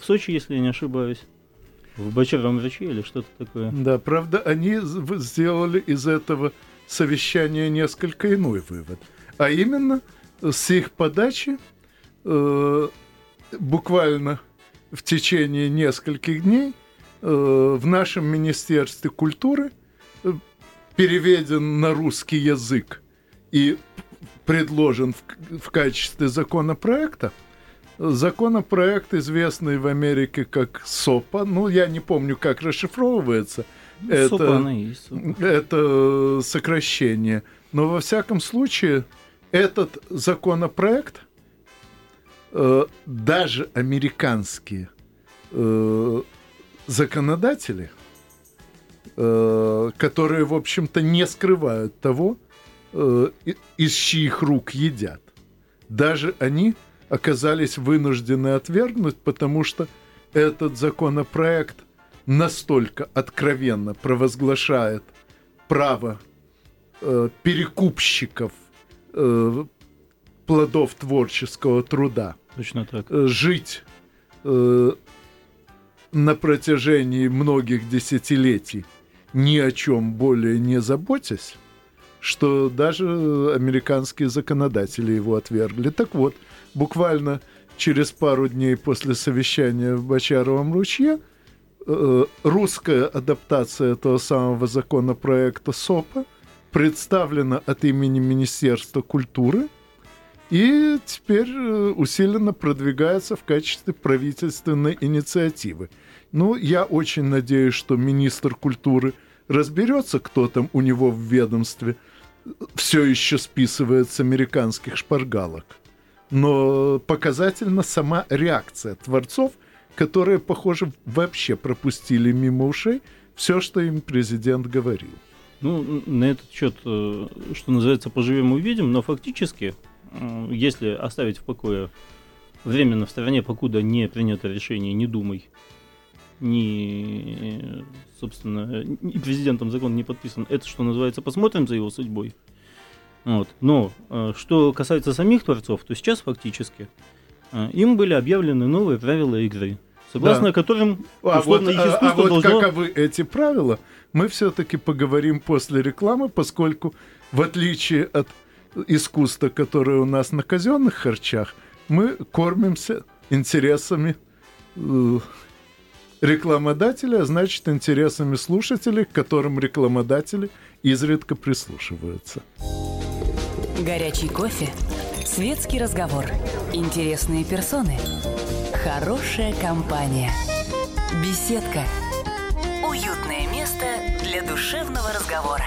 в 0.00 0.04
Сочи, 0.04 0.30
если 0.30 0.54
я 0.54 0.60
не 0.60 0.68
ошибаюсь. 0.68 1.20
В 1.96 2.14
Бочаровом 2.14 2.58
враче 2.58 2.86
или 2.86 3.02
что-то 3.02 3.28
такое. 3.36 3.72
Да, 3.72 3.98
правда, 3.98 4.38
они 4.38 4.78
сделали 4.80 5.80
из 5.80 6.06
этого 6.06 6.52
совещания 6.90 7.70
несколько 7.70 8.34
иной 8.34 8.62
вывод. 8.68 8.98
А 9.38 9.48
именно, 9.48 10.00
с 10.42 10.70
их 10.70 10.90
подачи 10.90 11.56
э, 12.24 12.88
буквально 13.58 14.40
в 14.90 15.02
течение 15.02 15.70
нескольких 15.70 16.42
дней 16.42 16.74
э, 17.22 17.76
в 17.80 17.86
нашем 17.86 18.26
Министерстве 18.26 19.08
культуры 19.08 19.70
э, 20.24 20.32
переведен 20.96 21.80
на 21.80 21.94
русский 21.94 22.38
язык 22.38 23.02
и 23.52 23.78
предложен 24.44 25.14
в, 25.14 25.58
в 25.58 25.70
качестве 25.70 26.26
законопроекта 26.26 27.32
законопроект, 28.00 29.12
известный 29.12 29.78
в 29.78 29.86
Америке 29.86 30.46
как 30.46 30.82
СОПа, 30.86 31.44
ну, 31.44 31.68
я 31.68 31.86
не 31.86 32.00
помню, 32.00 32.36
как 32.36 32.62
расшифровывается. 32.62 33.66
Ну, 34.02 34.12
это, 34.14 34.28
СОПа 34.28 34.68
есть, 34.70 35.08
это 35.40 36.40
сокращение. 36.42 37.42
Но 37.72 37.88
во 37.88 38.00
всяком 38.00 38.40
случае, 38.40 39.04
этот 39.52 40.02
законопроект 40.10 41.22
э, 42.52 42.84
даже 43.06 43.70
американские 43.74 44.88
э, 45.52 46.22
законодатели, 46.86 47.90
э, 49.16 49.90
которые, 49.96 50.44
в 50.44 50.54
общем-то, 50.54 51.02
не 51.02 51.26
скрывают 51.26 51.98
того, 52.00 52.36
э, 52.92 53.30
из 53.76 53.92
чьих 53.92 54.42
рук 54.42 54.70
едят, 54.70 55.20
даже 55.88 56.34
они 56.38 56.74
оказались 57.08 57.76
вынуждены 57.76 58.48
отвергнуть, 58.48 59.16
потому 59.16 59.64
что 59.64 59.88
этот 60.32 60.78
законопроект 60.78 61.76
настолько 62.30 63.10
откровенно 63.12 63.92
провозглашает 63.92 65.02
право 65.66 66.20
э, 67.00 67.28
перекупщиков 67.42 68.52
э, 69.12 69.64
плодов 70.46 70.94
творческого 70.94 71.82
труда 71.82 72.36
Точно 72.54 72.86
так. 72.86 73.06
Э, 73.10 73.26
жить 73.26 73.82
э, 74.44 74.92
на 76.12 76.34
протяжении 76.36 77.26
многих 77.26 77.88
десятилетий 77.88 78.84
ни 79.32 79.58
о 79.58 79.72
чем 79.72 80.14
более 80.14 80.60
не 80.60 80.80
заботясь, 80.80 81.56
что 82.20 82.68
даже 82.68 83.06
американские 83.54 84.28
законодатели 84.28 85.12
его 85.12 85.34
отвергли. 85.34 85.90
Так 85.90 86.14
вот, 86.14 86.36
буквально 86.74 87.40
через 87.76 88.12
пару 88.12 88.46
дней 88.46 88.76
после 88.76 89.16
совещания 89.16 89.96
в 89.96 90.04
Бочаровом 90.04 90.72
ручье 90.72 91.18
русская 91.86 93.06
адаптация 93.06 93.92
этого 93.92 94.18
самого 94.18 94.66
законопроекта 94.66 95.72
СОПа 95.72 96.24
представлена 96.70 97.62
от 97.66 97.84
имени 97.84 98.20
Министерства 98.20 99.02
культуры 99.02 99.68
и 100.50 100.98
теперь 101.06 101.48
э, 101.48 101.92
усиленно 101.96 102.52
продвигается 102.52 103.36
в 103.36 103.44
качестве 103.44 103.92
правительственной 103.92 104.98
инициативы. 105.00 105.90
Ну, 106.32 106.56
я 106.56 106.84
очень 106.84 107.24
надеюсь, 107.24 107.74
что 107.74 107.96
министр 107.96 108.54
культуры 108.54 109.14
разберется, 109.48 110.18
кто 110.18 110.48
там 110.48 110.68
у 110.72 110.80
него 110.80 111.10
в 111.10 111.20
ведомстве 111.20 111.96
все 112.74 113.04
еще 113.04 113.38
списывает 113.38 114.10
с 114.10 114.20
американских 114.20 114.96
шпаргалок 114.96 115.64
но 116.30 117.00
показательна 117.00 117.82
сама 117.82 118.24
реакция 118.28 118.94
творцов, 118.94 119.52
которые, 120.00 120.38
похоже, 120.38 120.92
вообще 121.04 121.56
пропустили 121.56 122.32
мимо 122.32 122.66
ушей 122.66 123.02
все, 123.34 123.60
что 123.60 123.80
им 123.80 124.00
президент 124.00 124.66
говорил. 124.66 125.10
Ну, 125.60 126.02
на 126.06 126.24
этот 126.24 126.50
счет, 126.50 126.74
э, 126.86 127.26
что 127.52 127.70
называется, 127.70 128.08
поживем 128.08 128.52
увидим, 128.52 128.92
но 128.92 129.02
фактически, 129.02 129.74
э, 130.12 130.48
если 130.52 130.88
оставить 130.88 131.36
в 131.36 131.42
покое 131.42 131.90
временно 132.64 133.04
в 133.04 133.10
стороне, 133.10 133.42
покуда 133.42 133.82
не 133.82 134.08
принято 134.08 134.48
решение, 134.48 134.94
не 134.94 135.06
думай, 135.06 135.50
ни, 136.40 137.84
собственно, 138.18 138.80
и 138.80 139.18
президентом 139.18 139.70
закон 139.70 139.94
не 139.96 140.02
подписан, 140.02 140.46
это, 140.48 140.66
что 140.66 140.82
называется, 140.82 141.20
посмотрим 141.20 141.68
за 141.68 141.74
его 141.74 141.90
судьбой. 141.90 142.34
Вот. 143.26 143.48
Но 143.60 143.92
э, 144.08 144.32
что 144.34 144.72
касается 144.72 145.12
самих 145.12 145.44
творцов, 145.44 145.84
то 145.84 145.94
сейчас 145.94 146.22
фактически 146.22 146.88
им 147.72 147.96
были 147.98 148.14
объявлены 148.14 148.68
новые 148.68 148.98
правила 149.00 149.34
игры, 149.34 149.76
согласно 150.12 150.46
да. 150.46 150.52
которым 150.52 151.04
а 151.22 151.40
вот, 151.40 151.62
их 151.62 151.70
искусство 151.70 151.98
а, 152.00 152.12
а 152.12 152.14
вот 152.14 152.28
должно... 152.28 152.60
каковы 152.60 152.88
эти 152.88 153.22
правила, 153.22 153.78
мы 154.12 154.28
все-таки 154.28 154.76
поговорим 154.76 155.40
после 155.40 155.82
рекламы, 155.82 156.28
поскольку 156.28 156.94
в 157.32 157.42
отличие 157.42 158.04
от 158.04 158.28
искусства, 158.86 159.48
которое 159.48 160.00
у 160.00 160.04
нас 160.04 160.32
на 160.32 160.42
казенных 160.42 160.94
харчах, 160.94 161.54
мы 161.88 162.16
кормимся 162.30 163.04
интересами 163.30 164.16
э, 164.76 165.18
рекламодателя, 166.20 167.22
а 167.22 167.24
значит 167.24 167.68
интересами 167.68 168.36
слушателей, 168.36 169.04
к 169.04 169.12
которым 169.12 169.58
рекламодатели 169.58 170.50
изредка 170.82 171.34
прислушиваются. 171.34 172.42
Горячий 173.84 174.28
кофе, 174.28 174.68
светский 175.24 175.80
разговор, 175.80 176.26
интересные 176.72 177.44
персоны, 177.44 177.98
хорошая 178.74 179.54
компания, 179.60 180.30
беседка, 181.22 181.84
уютное 182.86 183.50
место 183.50 183.86
для 184.22 184.42
душевного 184.42 185.12
разговора. 185.12 185.64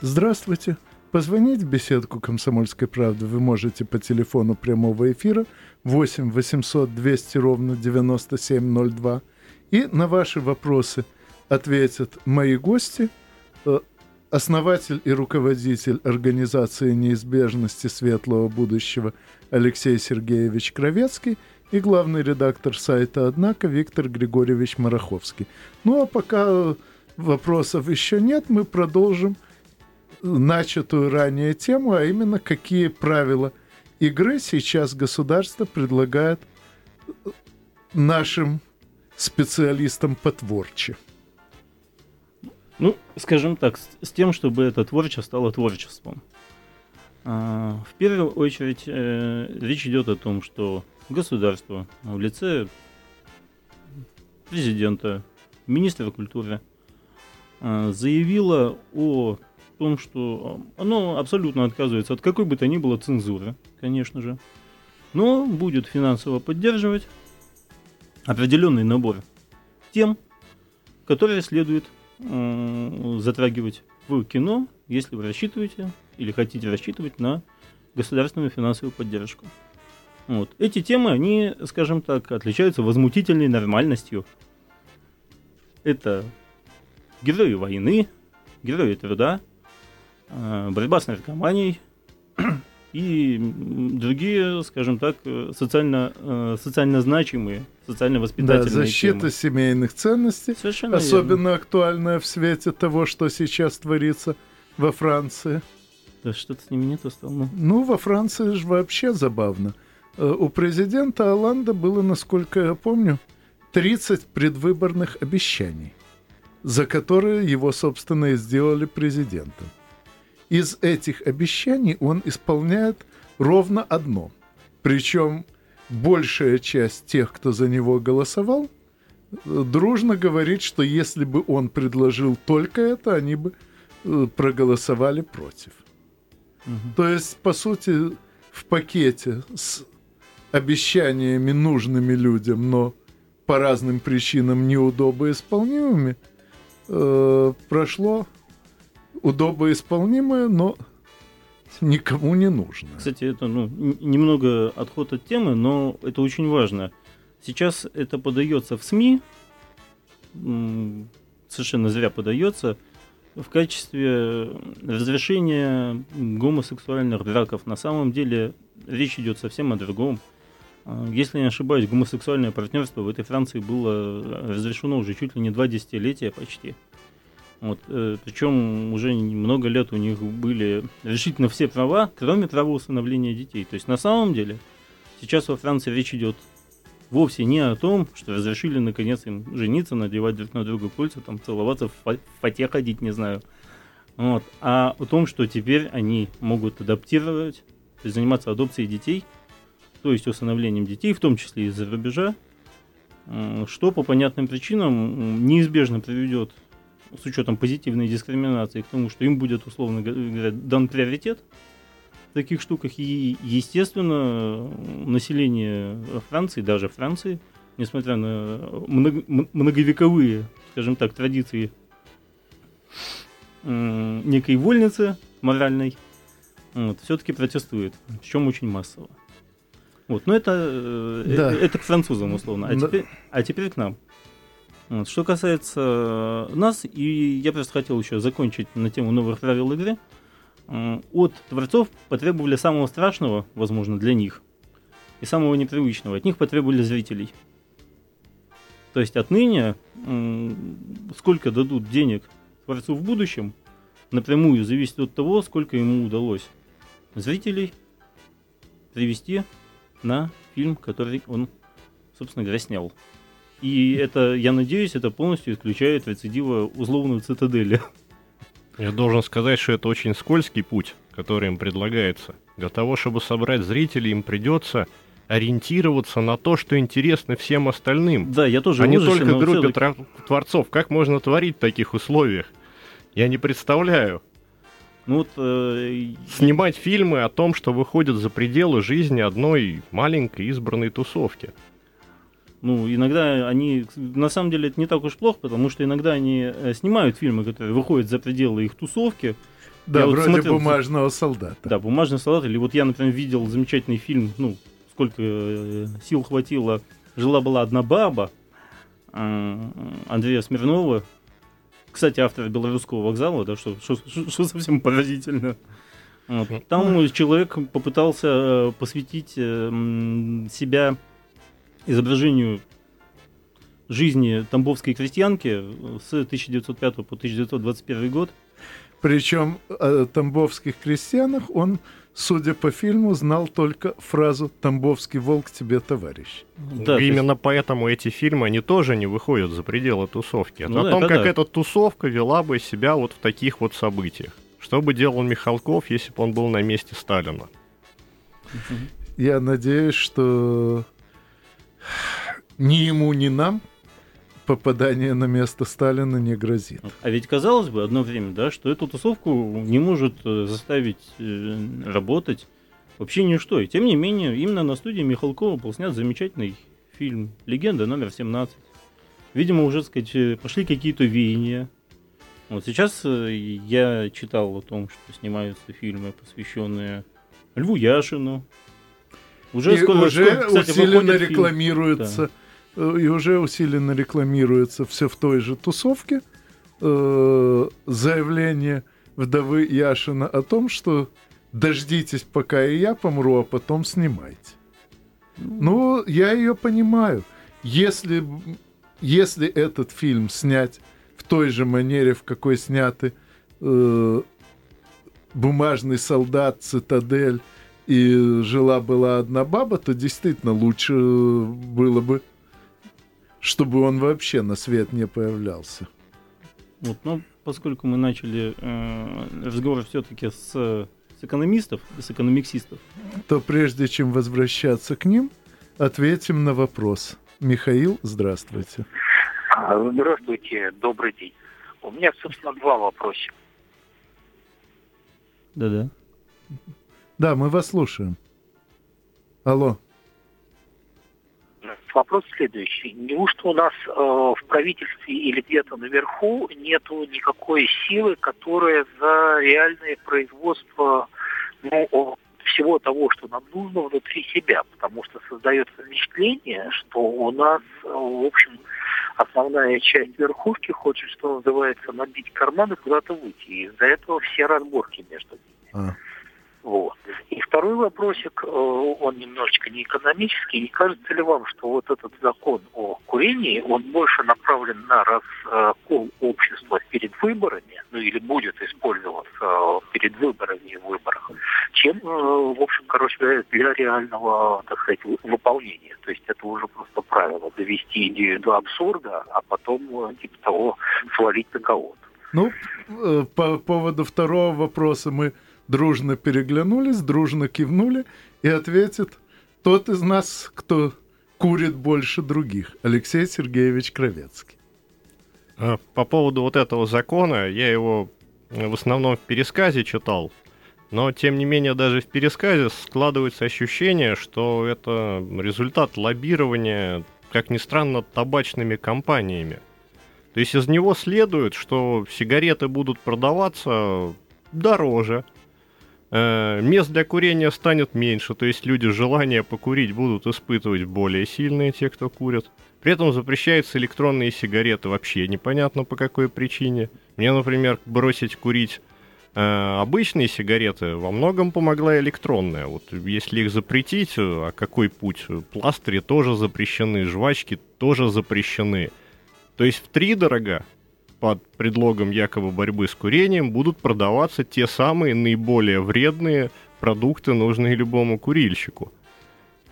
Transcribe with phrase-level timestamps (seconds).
[0.00, 0.76] Здравствуйте.
[1.12, 5.46] Позвонить в беседку «Комсомольской правды» вы можете по телефону прямого эфира
[5.84, 9.22] 8 800 200 ровно 9702.
[9.70, 11.04] И на ваши вопросы
[11.48, 13.08] ответят мои гости,
[13.64, 13.78] э,
[14.30, 19.14] основатель и руководитель организации неизбежности светлого будущего
[19.50, 21.38] Алексей Сергеевич Кровецкий
[21.70, 25.46] и главный редактор сайта «Однако» Виктор Григорьевич Мараховский.
[25.84, 26.74] Ну а пока
[27.16, 29.36] вопросов еще нет, мы продолжим
[30.22, 33.52] начатую ранее тему, а именно какие правила
[34.00, 36.40] игры сейчас государство предлагает
[37.92, 38.60] нашим
[39.16, 40.96] специалистам по творче.
[42.78, 46.22] Ну, скажем так, с, с тем, чтобы это творчество стало творчеством.
[47.28, 52.68] А, в первую очередь э, речь идет о том, что государство в лице
[54.48, 55.24] президента,
[55.66, 56.60] министра культуры
[57.60, 59.38] э, заявило о
[59.78, 64.38] том, что оно абсолютно отказывается от какой бы то ни было цензуры, конечно же,
[65.12, 67.08] но будет финансово поддерживать
[68.24, 69.16] определенный набор
[69.90, 70.16] тем,
[71.06, 71.86] которые следует
[72.20, 77.42] э, затрагивать в кино, если вы рассчитываете или хотите рассчитывать на
[77.94, 79.46] государственную финансовую поддержку.
[80.26, 80.50] Вот.
[80.58, 84.24] Эти темы, они, скажем так, отличаются возмутительной нормальностью.
[85.84, 86.24] Это
[87.22, 88.08] герои войны,
[88.62, 89.40] герои труда,
[90.28, 91.80] э, борьба с наркоманией
[92.92, 95.16] и другие, скажем так,
[95.56, 99.30] социально, э, социально значимые, социально воспитательные да, защита темы.
[99.30, 101.54] семейных ценностей, Совершенно особенно верно.
[101.54, 104.36] актуальная в свете того, что сейчас творится
[104.76, 105.62] во Франции.
[106.24, 107.30] Да что-то с ними нету стало.
[107.30, 107.48] Ну.
[107.54, 109.74] ну, во Франции же вообще забавно.
[110.16, 113.18] Э, у президента Оланда было, насколько я помню,
[113.72, 115.92] 30 предвыборных обещаний,
[116.62, 119.68] за которые его, собственно, и сделали президентом.
[120.48, 123.04] Из этих обещаний он исполняет
[123.38, 124.30] ровно одно.
[124.82, 125.44] Причем
[125.88, 128.68] большая часть тех, кто за него голосовал,
[129.44, 133.52] дружно говорит, что если бы он предложил только это, они бы
[134.04, 135.72] э, проголосовали против.
[136.66, 136.94] Угу.
[136.96, 138.16] То есть, по сути,
[138.52, 139.84] в пакете с
[140.52, 142.94] обещаниями нужными людям, но
[143.46, 146.16] по разным причинам неудобоисполнимыми,
[146.88, 148.26] э, прошло
[149.22, 150.76] удобоисполнимое, но
[151.80, 152.88] никому не нужно.
[152.96, 153.66] Кстати, это ну,
[154.00, 156.90] немного отход от темы, но это очень важно.
[157.42, 159.20] Сейчас это подается в СМИ,
[161.48, 162.76] совершенно зря подается,
[163.34, 164.50] в качестве
[164.82, 167.66] разрешения гомосексуальных браков.
[167.66, 168.54] На самом деле
[168.86, 170.18] речь идет совсем о другом.
[170.86, 175.50] А, если не ошибаюсь, гомосексуальное партнерство в этой Франции было разрешено уже чуть ли не
[175.50, 176.74] два десятилетия почти.
[177.66, 183.34] Вот, э, причем уже много лет у них были решительно все права, кроме права усыновления
[183.34, 183.64] детей.
[183.64, 184.58] То есть на самом деле
[185.20, 186.36] сейчас во Франции речь идет
[187.10, 191.40] вовсе не о том, что разрешили наконец им жениться, надевать друг на друга кольца, там
[191.40, 193.42] целоваться, в фате ходить, не знаю.
[194.16, 197.64] Вот, а о том, что теперь они могут адаптировать,
[198.00, 199.24] то есть заниматься адопцией детей,
[200.02, 202.36] то есть усыновлением детей, в том числе из-за рубежа,
[203.66, 206.52] что по понятным причинам неизбежно приведет
[207.20, 211.40] с учетом позитивной дискриминации к тому, что им будет, условно говоря, дан приоритет
[212.30, 212.98] в таких штуках.
[212.98, 214.68] И, естественно,
[215.04, 217.38] население Франции, даже Франции,
[217.76, 221.70] несмотря на много, многовековые, скажем так, традиции
[223.62, 225.96] некой вольницы моральной,
[226.74, 229.08] вот, все-таки протестует, причем очень массово.
[230.08, 231.52] Вот, но это, э, да.
[231.52, 232.68] это, это к французам условно.
[232.68, 232.86] А, да.
[232.86, 233.96] теперь, а теперь к нам.
[234.88, 235.08] Вот.
[235.08, 239.98] Что касается нас, и я просто хотел еще закончить на тему новых правил игры.
[241.12, 244.42] От творцов потребовали самого страшного, возможно, для них,
[245.20, 246.16] и самого непривычного.
[246.16, 247.32] От них потребовали зрителей.
[248.92, 249.74] То есть отныне
[251.16, 252.24] сколько дадут денег
[252.64, 253.54] творцу в будущем,
[254.10, 256.46] напрямую зависит от того, сколько ему удалось
[257.14, 257.72] зрителей
[258.94, 259.42] привести
[260.02, 261.48] на фильм, который он,
[262.18, 262.92] собственно говоря, снял.
[263.62, 267.80] И это, я надеюсь, это полностью исключает рецидива условную цитадели.
[268.78, 272.34] Я должен сказать, что это очень скользкий путь, который им предлагается.
[272.58, 274.86] Для того, чтобы собрать зрителей, им придется
[275.28, 278.32] ориентироваться на то, что интересно всем остальным.
[278.32, 278.82] Да, я тоже.
[278.82, 279.94] А не только группе целый...
[280.26, 280.68] творцов.
[280.70, 282.46] Как можно творить в таких условиях?
[283.14, 284.22] Я не представляю.
[285.06, 286.14] Ну, вот, э...
[286.28, 291.52] Снимать фильмы о том, что выходят за пределы жизни одной маленькой избранной тусовки.
[292.66, 296.50] Ну, иногда они, на самом деле, это не так уж плохо, потому что иногда они
[296.52, 299.36] э, снимают фильмы, которые выходят за пределы их тусовки,
[299.86, 301.56] Да, я вроде вот смотрел, бумажного солдата.
[301.62, 302.44] Да, бумажный солдат.
[302.46, 304.56] Или вот я, например, видел замечательный фильм, ну,
[304.90, 306.80] сколько э, сил хватило.
[307.14, 308.32] Жила-была одна баба
[309.12, 309.60] э,
[310.08, 311.04] Андрея Смирнова.
[311.92, 313.94] Кстати, автор белорусского вокзала, да, что, что,
[314.28, 315.56] что совсем поразительно.
[316.26, 316.48] Вот.
[316.66, 320.96] Там человек попытался посвятить себя
[321.86, 322.60] изображению
[323.88, 325.62] жизни тамбовской крестьянки
[326.00, 328.30] с 1905 по 1921 год.
[329.00, 331.78] Причем о тамбовских крестьянах он,
[332.14, 336.44] судя по фильму, знал только фразу «Тамбовский волк тебе товарищ».
[336.56, 337.42] Да, Именно есть...
[337.42, 340.64] поэтому эти фильмы, они тоже не выходят за пределы тусовки.
[340.64, 341.28] Ну, о том, как да.
[341.28, 344.32] эта тусовка вела бы себя вот в таких вот событиях.
[344.58, 347.48] Что бы делал Михалков, если бы он был на месте Сталина?
[349.16, 350.84] Я надеюсь, что
[352.58, 353.60] ни ему, ни нам
[354.46, 356.80] попадание на место Сталина не грозит.
[357.02, 361.56] А ведь казалось бы одно время, да, что эту тусовку не может э, заставить э,
[361.84, 362.46] работать
[362.98, 363.60] вообще ничто.
[363.60, 366.54] И тем не менее, именно на студии Михалкова был снят замечательный
[366.96, 368.50] фильм «Легенда номер 17».
[369.34, 371.68] Видимо, уже, так сказать, э, пошли какие-то веяния.
[372.48, 377.04] Вот сейчас я читал о том, что снимаются фильмы, посвященные
[377.56, 378.46] Льву Яшину.
[379.52, 382.30] Уже, и скоро, уже скоро, кстати, усиленно рекламируется.
[382.76, 386.20] Э, и уже усиленно рекламируется все в той же тусовке
[386.80, 388.84] э, заявление
[389.16, 391.10] вдовы Яшина о том, что
[391.52, 394.56] дождитесь, пока и я помру, а потом снимайте.
[395.38, 397.22] Ну, я ее понимаю.
[397.62, 398.24] Если,
[399.00, 400.80] если этот фильм снять
[401.16, 403.12] в той же манере, в какой сняты
[403.60, 404.22] э,
[405.34, 407.40] «Бумажный солдат», «Цитадель»
[407.86, 412.22] и «Жила-была одна баба», то действительно лучше было бы
[413.46, 415.86] чтобы он вообще на свет не появлялся.
[416.80, 420.88] Вот, но поскольку мы начали э, разговор все-таки с, с
[421.22, 422.80] экономистов, с экономиксистов,
[423.28, 425.30] то прежде чем возвращаться к ним,
[425.78, 427.16] ответим на вопрос.
[427.38, 428.84] Михаил, здравствуйте.
[429.54, 431.32] А, здравствуйте, добрый день.
[431.82, 433.30] У меня, собственно, два вопроса.
[435.54, 435.88] Да-да.
[437.18, 438.16] Да, мы вас слушаем.
[439.44, 439.78] Алло.
[441.94, 442.92] Вопрос следующий.
[442.92, 449.96] Неужто у нас э, в правительстве или где-то наверху нету никакой силы, которая за реальное
[450.04, 451.08] производство
[451.62, 454.62] ну, всего того, что нам нужно внутри себя?
[454.72, 458.60] Потому что создается впечатление, что у нас, э, в общем,
[459.16, 463.46] основная часть верхушки хочет, что называется, набить карманы куда-то выйти.
[463.46, 465.36] И из-за этого все разборки между
[465.72, 465.88] ними.
[465.88, 465.96] А.
[466.66, 466.94] Вот.
[467.30, 470.62] И второй вопросик, э, он немножечко не экономический.
[470.62, 476.10] Не кажется ли вам, что вот этот закон о курении, он больше направлен на раскол
[476.18, 481.30] общества перед выборами, ну или будет использоваться э, перед выборами и выборах,
[481.72, 485.96] чем, э, в общем, короче говоря, для реального, так сказать, выполнения.
[486.00, 490.78] То есть это уже просто правило довести идею до абсурда, а потом, типа того,
[491.14, 491.96] свалить на кого-то.
[492.32, 492.50] Ну,
[493.36, 495.32] по поводу второго вопроса мы
[495.68, 498.04] дружно переглянулись, дружно кивнули
[498.42, 499.18] и ответит
[499.62, 500.92] тот из нас, кто
[501.38, 504.56] курит больше других, Алексей Сергеевич Кровецкий.
[505.58, 508.08] А, по поводу вот этого закона, я его
[508.50, 510.30] в основном в пересказе читал,
[510.90, 517.02] но тем не менее даже в пересказе складывается ощущение, что это результат лоббирования,
[517.32, 519.58] как ни странно, табачными компаниями.
[520.32, 524.14] То есть из него следует, что сигареты будут продаваться
[524.52, 525.35] дороже, Э,
[526.10, 531.90] мест для курения станет меньше, то есть люди желание покурить будут испытывать более сильные, те,
[531.90, 532.50] кто курят.
[532.80, 536.88] При этом запрещаются электронные сигареты вообще непонятно по какой причине.
[537.16, 538.80] Мне, например, бросить курить
[539.34, 542.66] э, обычные сигареты во многом помогла электронная.
[542.66, 545.26] Вот если их запретить, а какой путь?
[545.52, 548.90] Пластыри тоже запрещены, жвачки тоже запрещены.
[549.56, 550.64] То есть в три дорога
[551.26, 558.16] под предлогом якобы борьбы с курением будут продаваться те самые наиболее вредные продукты, нужные любому
[558.16, 558.92] курильщику.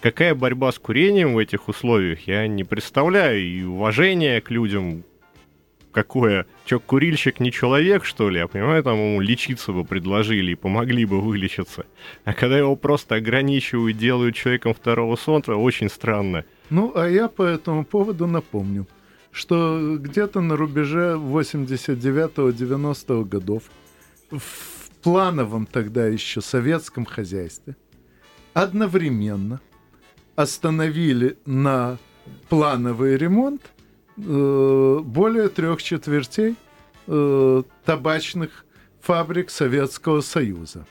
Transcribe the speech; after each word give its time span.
Какая 0.01 0.35
борьба 0.35 0.73
с 0.73 0.81
курением 0.81 1.35
в 1.35 1.38
этих 1.38 1.69
условиях, 1.69 2.27
я 2.27 2.49
не 2.49 2.64
представляю. 2.64 3.40
И 3.40 3.62
уважение 3.62 4.40
к 4.40 4.51
людям 4.51 5.05
какое. 5.93 6.47
Че, 6.64 6.81
курильщик 6.81 7.38
не 7.38 7.53
человек, 7.53 8.05
что 8.05 8.31
ли? 8.31 8.40
Я 8.40 8.49
понимаю, 8.49 8.83
там 8.83 8.97
ему 8.97 9.21
лечиться 9.21 9.71
бы 9.71 9.85
предложили 9.85 10.51
и 10.51 10.57
помогли 10.57 11.05
бы 11.05 11.21
вылечиться. 11.21 11.87
А 12.25 12.33
когда 12.33 12.59
его 12.59 12.75
просто 12.75 13.14
ограничивают, 13.14 13.97
делают 13.97 14.35
человеком 14.35 14.75
второго 14.75 15.14
сорта, 15.14 15.55
очень 15.55 15.88
странно. 15.88 16.45
Ну, 16.69 16.90
а 16.97 17.07
я 17.09 17.29
по 17.29 17.45
этому 17.45 17.85
поводу 17.85 18.27
напомню 18.27 18.88
что 19.35 19.99
где-то 19.99 20.40
на 20.40 20.57
рубеже 20.57 21.16
89-90 21.16 23.25
годов 23.25 23.64
в 24.31 24.90
плановом 25.03 25.66
тогда 25.66 26.07
еще 26.07 26.40
советском 26.40 27.05
хозяйстве 27.05 27.77
одновременно 28.53 29.61
остановили 30.37 31.37
на 31.47 31.99
плановый 32.49 33.16
ремонт 33.16 33.61
э, 34.16 35.01
более 35.03 35.49
трех 35.49 35.83
четвертей 35.83 36.55
э, 37.09 37.62
табачных 37.85 38.64
фабрик 39.01 39.51
Советского 39.51 40.20
Союза. 40.20 40.87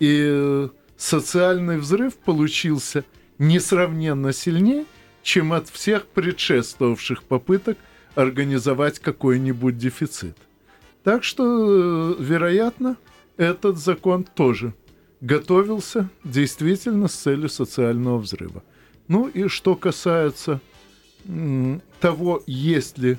И 0.00 0.68
социальный 0.96 1.78
взрыв 1.78 2.16
получился 2.16 3.04
несравненно 3.38 4.32
сильнее, 4.32 4.86
чем 5.26 5.52
от 5.52 5.68
всех 5.68 6.06
предшествовавших 6.06 7.24
попыток 7.24 7.76
организовать 8.14 9.00
какой-нибудь 9.00 9.76
дефицит. 9.76 10.36
Так 11.02 11.24
что, 11.24 12.12
вероятно, 12.12 12.96
этот 13.36 13.76
закон 13.76 14.22
тоже 14.22 14.72
готовился 15.20 16.08
действительно 16.22 17.08
с 17.08 17.14
целью 17.14 17.48
социального 17.48 18.18
взрыва. 18.18 18.62
Ну 19.08 19.26
и 19.26 19.48
что 19.48 19.74
касается 19.74 20.60
того, 22.00 22.44
есть 22.46 22.96
ли 22.96 23.18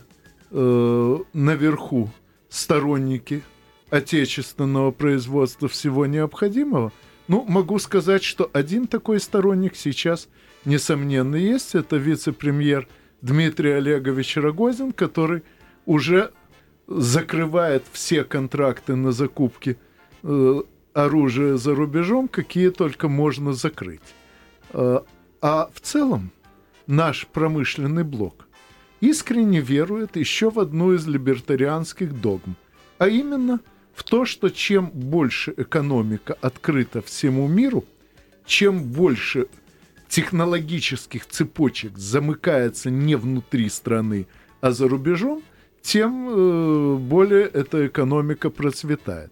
э, 0.52 1.17
наверху 1.34 2.10
сторонники 2.48 3.43
отечественного 3.89 4.91
производства 4.91 5.67
всего 5.67 6.06
необходимого, 6.06 6.93
ну, 7.28 7.43
могу 7.46 7.80
сказать, 7.80 8.24
что 8.24 8.50
один 8.54 8.88
такой 8.88 9.20
сторонник 9.20 9.76
сейчас, 9.76 10.30
несомненно, 10.67 11.36
есть. 11.36 11.73
Это 11.75 11.97
вице-премьер 11.97 12.88
Дмитрий 13.21 13.71
Олегович 13.71 14.38
Рогозин, 14.38 14.91
который 14.91 15.43
уже 15.86 16.32
закрывает 16.88 17.84
все 17.91 18.23
контракты 18.23 18.95
на 18.95 19.12
закупки 19.12 19.77
э, 20.23 20.62
оружия 20.93 21.58
за 21.58 21.73
рубежом, 21.73 22.27
какие 22.27 22.69
только 22.69 23.08
можно 23.08 23.53
закрыть. 23.53 24.01
Э, 24.73 24.99
а 25.41 25.69
в 25.73 25.80
целом 25.82 26.32
наш 26.86 27.27
промышленный 27.27 28.03
блок 28.03 28.47
искренне 28.99 29.62
верует 29.62 30.15
еще 30.17 30.49
в 30.49 30.60
одну 30.60 30.93
из 30.93 31.08
либертарианских 31.08 32.19
догм, 32.19 32.56
а 32.97 33.08
именно 33.08 33.60
в 33.93 34.03
то, 34.03 34.25
что 34.25 34.49
чем 34.49 34.89
больше 34.89 35.53
экономика 35.58 36.38
открыта 36.41 37.01
всему 37.01 37.47
миру, 37.47 37.86
чем 38.45 38.84
больше 38.84 39.47
технологических 40.08 41.26
цепочек 41.26 41.98
замыкается 41.98 42.89
не 42.89 43.15
внутри 43.15 43.70
страны, 43.70 44.28
а 44.62 44.72
за 44.72 44.88
рубежом, 44.88 45.43
тем 45.82 46.30
э, 46.30 46.96
более 46.98 47.46
эта 47.46 47.88
экономика 47.88 48.50
процветает. 48.50 49.32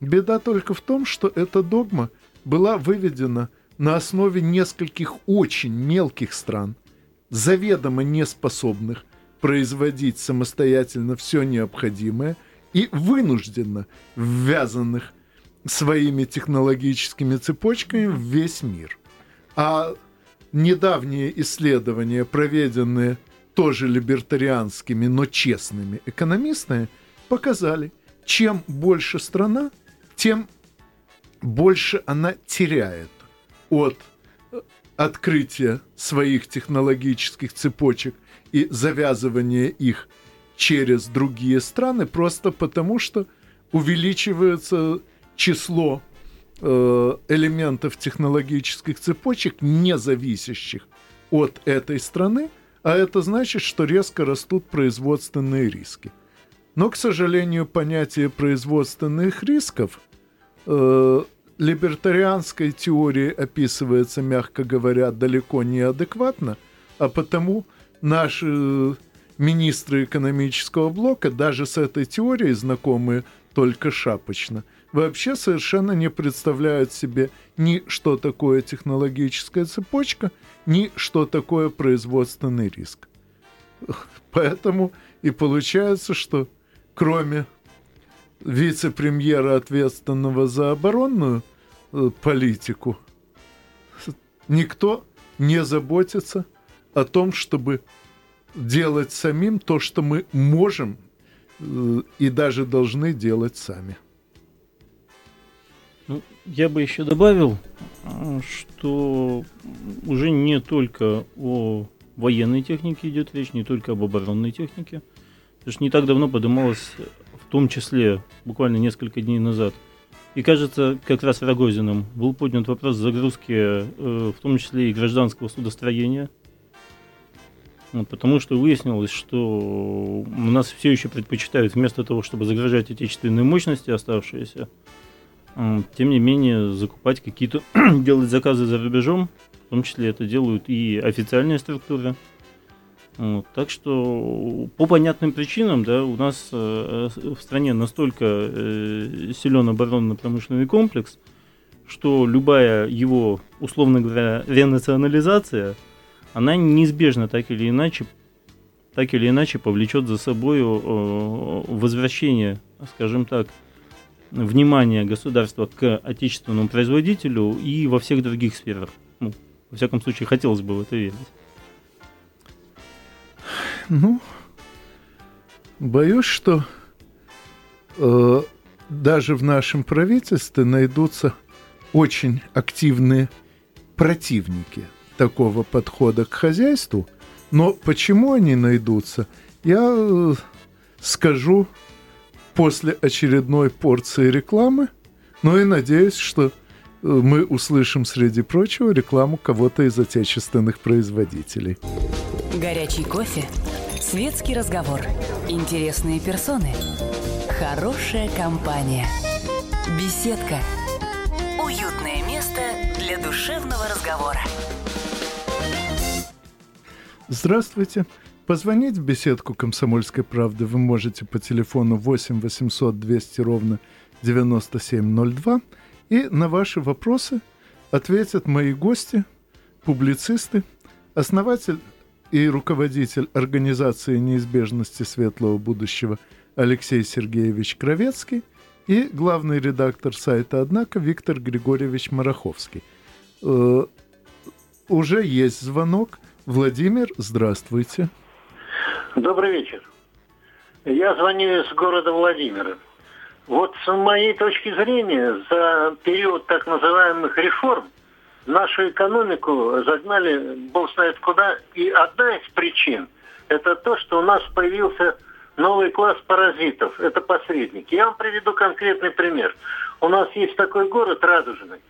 Беда 0.00 0.38
только 0.38 0.74
в 0.74 0.80
том, 0.80 1.06
что 1.06 1.30
эта 1.34 1.62
догма 1.62 2.10
была 2.44 2.76
выведена 2.76 3.48
на 3.78 3.96
основе 3.96 4.40
нескольких 4.40 5.14
очень 5.26 5.72
мелких 5.72 6.32
стран, 6.32 6.76
заведомо 7.30 8.02
неспособных 8.02 9.04
производить 9.40 10.18
самостоятельно 10.18 11.16
все 11.16 11.42
необходимое 11.42 12.36
и 12.72 12.88
вынужденно 12.92 13.86
ввязанных 14.16 15.12
своими 15.66 16.24
технологическими 16.24 17.36
цепочками 17.36 18.06
в 18.06 18.18
весь 18.18 18.62
мир. 18.62 18.98
А 19.56 19.94
недавние 20.52 21.40
исследования, 21.40 22.24
проведенные 22.24 23.18
тоже 23.54 23.88
либертарианскими, 23.88 25.06
но 25.06 25.24
честными 25.26 26.00
экономистами, 26.06 26.88
показали, 27.28 27.92
чем 28.24 28.62
больше 28.66 29.18
страна, 29.18 29.70
тем 30.14 30.48
больше 31.40 32.02
она 32.06 32.34
теряет 32.46 33.10
от 33.70 33.96
открытия 34.96 35.80
своих 35.94 36.48
технологических 36.48 37.52
цепочек 37.52 38.14
и 38.52 38.66
завязывания 38.70 39.68
их 39.68 40.08
через 40.56 41.06
другие 41.06 41.60
страны, 41.60 42.06
просто 42.06 42.50
потому 42.50 42.98
что 42.98 43.26
увеличивается 43.72 45.00
число 45.36 46.02
элементов 46.60 47.96
технологических 47.96 48.98
цепочек, 48.98 49.60
не 49.60 49.98
зависящих 49.98 50.88
от 51.30 51.60
этой 51.64 52.00
страны, 52.00 52.50
а 52.82 52.96
это 52.96 53.20
значит, 53.20 53.62
что 53.62 53.84
резко 53.84 54.24
растут 54.24 54.64
производственные 54.66 55.68
риски. 55.68 56.12
Но, 56.76 56.88
к 56.88 56.96
сожалению, 56.96 57.66
понятие 57.66 58.30
производственных 58.30 59.42
рисков 59.42 59.98
э, 60.66 61.24
либертарианской 61.58 62.70
теории 62.70 63.30
описывается, 63.32 64.22
мягко 64.22 64.62
говоря, 64.62 65.10
далеко 65.10 65.62
не 65.62 65.80
адекватно, 65.80 66.56
а 66.98 67.08
потому 67.08 67.64
наши 68.02 68.46
э, 68.48 68.94
министры 69.38 70.04
экономического 70.04 70.90
блока 70.90 71.30
даже 71.30 71.66
с 71.66 71.78
этой 71.78 72.04
теорией 72.04 72.52
знакомые 72.52 73.24
только 73.54 73.90
шапочно, 73.90 74.62
вообще 74.92 75.36
совершенно 75.36 75.92
не 75.92 76.10
представляют 76.10 76.92
себе 76.92 77.30
ни 77.56 77.82
что 77.86 78.16
такое 78.16 78.62
технологическая 78.62 79.64
цепочка, 79.64 80.30
ни 80.66 80.90
что 80.96 81.26
такое 81.26 81.68
производственный 81.68 82.68
риск. 82.68 83.08
Поэтому 84.30 84.92
и 85.22 85.30
получается, 85.30 86.14
что 86.14 86.48
кроме 86.94 87.46
вице-премьера, 88.40 89.56
ответственного 89.56 90.46
за 90.46 90.70
оборонную 90.70 91.42
э, 91.92 92.10
политику, 92.22 92.98
никто 94.48 95.06
не 95.38 95.64
заботится 95.64 96.44
о 96.94 97.04
том, 97.04 97.32
чтобы 97.32 97.82
делать 98.54 99.12
самим 99.12 99.58
то, 99.58 99.78
что 99.78 100.02
мы 100.02 100.26
можем 100.32 100.96
э, 101.58 102.02
и 102.18 102.30
даже 102.30 102.64
должны 102.64 103.12
делать 103.12 103.56
сами. 103.56 103.96
Ну, 106.08 106.22
я 106.44 106.68
бы 106.68 106.82
еще 106.82 107.04
добавил, 107.04 107.58
что 108.48 109.44
уже 110.06 110.30
не 110.30 110.60
только 110.60 111.24
о 111.36 111.86
военной 112.16 112.62
технике 112.62 113.08
идет 113.08 113.34
речь, 113.34 113.52
не 113.52 113.64
только 113.64 113.92
об 113.92 114.04
оборонной 114.04 114.52
технике. 114.52 115.02
Потому 115.58 115.72
что 115.72 115.84
не 115.84 115.90
так 115.90 116.06
давно 116.06 116.28
подымалась 116.28 116.92
в 117.46 117.50
том 117.50 117.68
числе 117.68 118.22
буквально 118.44 118.76
несколько 118.76 119.20
дней 119.20 119.38
назад. 119.38 119.74
И 120.36 120.42
кажется, 120.42 120.98
как 121.06 121.22
раз 121.22 121.42
Рогозиным 121.42 122.04
был 122.14 122.34
поднят 122.34 122.68
вопрос 122.68 122.96
загрузки, 122.96 123.52
э, 123.52 124.32
в 124.36 124.40
том 124.40 124.58
числе 124.58 124.90
и 124.90 124.92
гражданского 124.92 125.48
судостроения. 125.48 126.28
Вот, 127.92 128.08
потому 128.08 128.38
что 128.40 128.58
выяснилось, 128.58 129.10
что 129.10 129.38
у 129.38 130.50
нас 130.50 130.70
все 130.70 130.92
еще 130.92 131.08
предпочитают 131.08 131.74
вместо 131.74 132.04
того, 132.04 132.22
чтобы 132.22 132.44
загружать 132.44 132.90
отечественные 132.90 133.44
мощности 133.44 133.90
оставшиеся, 133.90 134.68
тем 135.96 136.10
не 136.10 136.18
менее 136.18 136.72
закупать 136.72 137.20
какие-то, 137.20 137.62
делать 138.00 138.28
заказы 138.28 138.66
за 138.66 138.78
рубежом, 138.78 139.28
в 139.66 139.70
том 139.70 139.82
числе 139.82 140.10
это 140.10 140.26
делают 140.26 140.68
и 140.68 140.98
официальные 140.98 141.58
структуры. 141.58 142.14
Вот, 143.16 143.46
так 143.54 143.70
что 143.70 144.68
по 144.76 144.86
понятным 144.86 145.32
причинам, 145.32 145.84
да, 145.84 146.04
у 146.04 146.16
нас 146.16 146.50
э, 146.52 147.08
в 147.14 147.40
стране 147.40 147.72
настолько 147.72 148.24
э, 148.26 149.32
силен 149.34 149.70
оборонно-промышленный 149.70 150.66
комплекс, 150.66 151.18
что 151.86 152.26
любая 152.26 152.86
его, 152.88 153.40
условно 153.60 154.02
говоря, 154.02 154.44
ренационализация, 154.46 155.74
она 156.34 156.56
неизбежно 156.56 157.26
так 157.26 157.50
или 157.50 157.70
иначе, 157.70 158.04
так 158.94 159.14
или 159.14 159.30
иначе 159.30 159.58
повлечет 159.58 160.06
за 160.06 160.18
собой 160.18 160.58
э, 160.60 161.62
возвращение, 161.68 162.60
скажем 162.94 163.24
так, 163.24 163.46
внимания 164.44 165.04
государства 165.04 165.66
к 165.66 165.96
отечественному 165.98 166.68
производителю 166.68 167.58
и 167.58 167.86
во 167.86 167.98
всех 167.98 168.22
других 168.22 168.54
сферах. 168.54 168.90
Ну, 169.20 169.32
во 169.70 169.76
всяком 169.76 170.00
случае, 170.00 170.26
хотелось 170.26 170.60
бы 170.60 170.76
в 170.76 170.82
это 170.82 170.96
верить. 170.96 171.14
Ну, 173.88 174.20
боюсь, 175.78 176.24
что 176.24 176.64
э, 177.96 178.42
даже 178.88 179.36
в 179.36 179.42
нашем 179.42 179.84
правительстве 179.84 180.64
найдутся 180.64 181.34
очень 181.92 182.42
активные 182.52 183.28
противники 183.94 184.84
такого 185.16 185.62
подхода 185.62 186.24
к 186.24 186.34
хозяйству. 186.34 187.08
Но 187.50 187.72
почему 187.72 188.32
они 188.32 188.56
найдутся, 188.56 189.28
я 189.64 189.78
э, 189.80 190.34
скажу 191.00 191.66
после 192.56 192.96
очередной 193.00 193.70
порции 193.70 194.30
рекламы. 194.30 194.88
Ну 195.42 195.58
и 195.58 195.64
надеюсь, 195.64 196.16
что 196.16 196.46
э, 196.46 196.50
мы 197.02 197.44
услышим, 197.44 198.04
среди 198.04 198.42
прочего, 198.42 198.90
рекламу 198.90 199.36
кого-то 199.36 199.82
из 199.82 199.98
отечественных 199.98 200.80
производителей. 200.80 201.76
Горячий 202.60 203.04
кофе 203.04 203.44
Светский 204.00 204.54
разговор. 204.54 205.00
Интересные 205.48 206.20
персоны. 206.20 206.72
Хорошая 207.58 208.28
компания. 208.30 209.06
Беседка. 209.98 210.58
Уютное 211.62 212.24
место 212.26 212.60
для 212.98 213.18
душевного 213.18 213.88
разговора. 213.88 214.40
Здравствуйте. 217.28 218.06
Позвонить 218.46 218.96
в 218.96 219.02
беседку 219.02 219.54
«Комсомольской 219.54 220.22
правды» 220.22 220.66
вы 220.66 220.78
можете 220.78 221.24
по 221.24 221.40
телефону 221.40 221.96
8 221.96 222.40
800 222.40 222.96
200 222.96 223.40
ровно 223.40 223.80
9702. 224.22 225.60
И 226.10 226.28
на 226.30 226.48
ваши 226.48 226.80
вопросы 226.80 227.40
ответят 227.90 228.46
мои 228.46 228.72
гости, 228.72 229.24
публицисты, 229.82 230.62
основатель 231.14 231.80
и 232.30 232.46
руководитель 232.46 233.28
организации 233.32 234.16
неизбежности 234.16 235.02
светлого 235.02 235.58
будущего 235.58 236.16
Алексей 236.54 237.02
Сергеевич 237.02 237.74
Кровецкий 237.74 238.44
и 238.86 239.10
главный 239.12 239.58
редактор 239.58 240.16
сайта 240.16 240.60
«Однако» 240.60 241.00
Виктор 241.00 241.40
Григорьевич 241.40 242.12
Мараховский. 242.12 242.84
Э, 243.42 243.86
уже 244.88 245.26
есть 245.26 245.62
звонок. 245.62 246.20
Владимир, 246.46 247.08
здравствуйте. 247.18 248.08
Добрый 249.16 249.50
вечер. 249.50 249.82
Я 250.84 251.14
звоню 251.14 251.62
из 251.62 251.72
города 251.72 252.12
Владимира. 252.12 252.76
Вот 253.46 253.74
с 253.82 253.86
моей 253.90 254.34
точки 254.34 254.74
зрения, 254.74 255.42
за 255.48 255.96
период 256.04 256.46
так 256.46 256.66
называемых 256.66 257.36
реформ 257.38 257.88
нашу 258.44 258.90
экономику 258.90 259.82
загнали, 259.86 260.56
бог 260.70 260.92
знает 260.92 261.18
куда. 261.20 261.56
И 261.72 261.88
одна 261.88 262.36
из 262.36 262.46
причин– 262.50 263.08
это 263.48 263.74
то, 263.76 263.96
что 263.96 264.18
у 264.18 264.22
нас 264.22 264.42
появился 264.54 265.16
новый 265.56 265.90
класс 265.92 266.18
паразитов. 266.26 267.00
Это 267.00 267.22
посредники. 267.22 267.94
Я 267.94 268.06
вам 268.06 268.18
приведу 268.18 268.52
конкретный 268.52 269.12
пример. 269.12 269.56
У 270.02 270.08
нас 270.08 270.28
есть 270.34 270.56
такой 270.56 270.90
город 270.90 271.24
Радужный, 271.24 271.80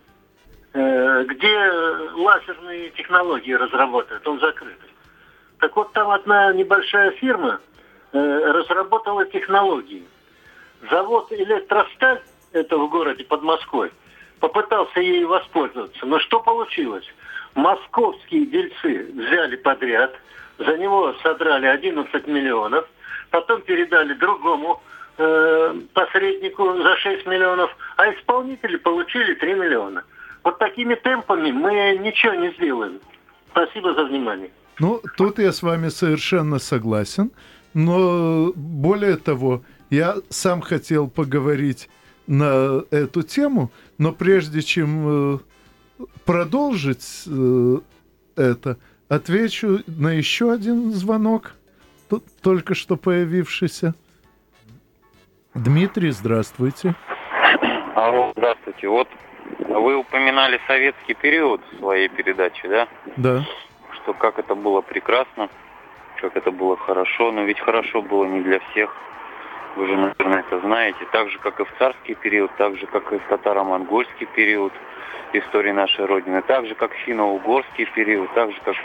э, 0.71 1.23
где 1.25 1.71
лазерные 2.15 2.89
технологии 2.91 3.51
разработают. 3.51 4.25
Он 4.25 4.39
закрытый. 4.39 4.91
Так 5.59 5.75
вот, 5.75 5.91
там 5.93 6.11
одна 6.11 6.53
небольшая 6.53 7.11
фирма 7.11 7.59
э, 8.11 8.19
разработала 8.19 9.25
технологии. 9.25 10.03
Завод 10.89 11.31
«Электросталь», 11.31 12.21
это 12.51 12.77
в 12.77 12.89
городе 12.89 13.23
под 13.23 13.41
Москвой, 13.41 13.91
попытался 14.39 14.99
ей 14.99 15.25
воспользоваться. 15.25 16.05
Но 16.05 16.19
что 16.19 16.39
получилось? 16.39 17.05
Московские 17.55 18.45
дельцы 18.45 19.11
взяли 19.15 19.55
подряд, 19.55 20.13
за 20.59 20.77
него 20.77 21.13
содрали 21.23 21.65
11 21.65 22.27
миллионов, 22.27 22.87
потом 23.31 23.61
передали 23.61 24.13
другому 24.13 24.81
э, 25.17 25.75
посреднику 25.93 26.73
за 26.83 26.95
6 26.97 27.25
миллионов, 27.25 27.75
а 27.95 28.13
исполнители 28.13 28.77
получили 28.77 29.33
3 29.33 29.53
миллиона. 29.55 30.03
Вот 30.43 30.59
такими 30.59 30.93
темпами 30.93 31.51
мы 31.51 31.97
ничего 31.99 32.35
не 32.35 32.51
сделаем. 32.51 32.99
Спасибо 33.49 33.95
за 33.95 34.05
внимание. 34.05 34.51
Ну, 34.79 35.01
тут 35.17 35.39
я 35.39 35.51
с 35.51 35.63
вами 35.63 35.89
совершенно 35.89 36.59
согласен. 36.59 37.31
Но 37.73 38.51
более 38.55 39.17
того, 39.17 39.61
я 39.89 40.15
сам 40.29 40.61
хотел 40.61 41.07
поговорить 41.07 41.89
на 42.27 42.83
эту 42.91 43.23
тему, 43.23 43.71
но 43.97 44.11
прежде 44.11 44.61
чем 44.61 45.35
э, 45.35 45.37
продолжить 46.25 47.23
э, 47.27 47.77
это, 48.35 48.77
отвечу 49.07 49.79
на 49.87 50.09
еще 50.09 50.51
один 50.51 50.91
звонок, 50.91 51.53
только 52.41 52.75
что 52.75 52.97
появившийся. 52.97 53.95
Дмитрий, 55.53 56.11
здравствуйте. 56.11 56.95
Алло, 57.95 58.31
здравствуйте. 58.35 58.87
Вот 58.87 59.07
вы 59.59 59.95
упоминали 59.95 60.59
советский 60.67 61.13
период 61.13 61.61
в 61.71 61.79
своей 61.79 62.09
передаче, 62.09 62.67
да? 62.67 62.87
Да. 63.17 63.45
Что 64.07 64.13
как 64.13 64.39
это 64.39 64.55
было 64.55 64.79
прекрасно, 64.79 65.49
как 66.21 66.37
это 66.37 66.49
было 66.49 66.77
хорошо, 66.77 67.33
но 67.33 67.41
ведь 67.41 67.59
хорошо 67.59 68.01
было 68.01 68.23
не 68.23 68.39
для 68.39 68.59
всех. 68.59 68.89
Вы 69.75 69.85
же, 69.85 69.97
наверное, 69.97 70.45
это 70.47 70.61
знаете. 70.61 70.99
Так 71.11 71.29
же, 71.29 71.37
как 71.39 71.59
и 71.59 71.65
в 71.65 71.67
царский 71.77 72.15
период, 72.15 72.49
так 72.57 72.77
же, 72.77 72.85
как 72.85 73.11
и 73.11 73.17
в 73.17 73.23
татаро-монгольский 73.23 74.25
период 74.27 74.71
истории 75.33 75.73
нашей 75.73 76.05
Родины, 76.05 76.41
так 76.43 76.67
же, 76.67 76.75
как 76.75 76.93
в 76.93 76.97
финно-угорский 76.99 77.83
период, 77.87 78.33
так 78.33 78.51
же, 78.51 78.57
как 78.63 78.77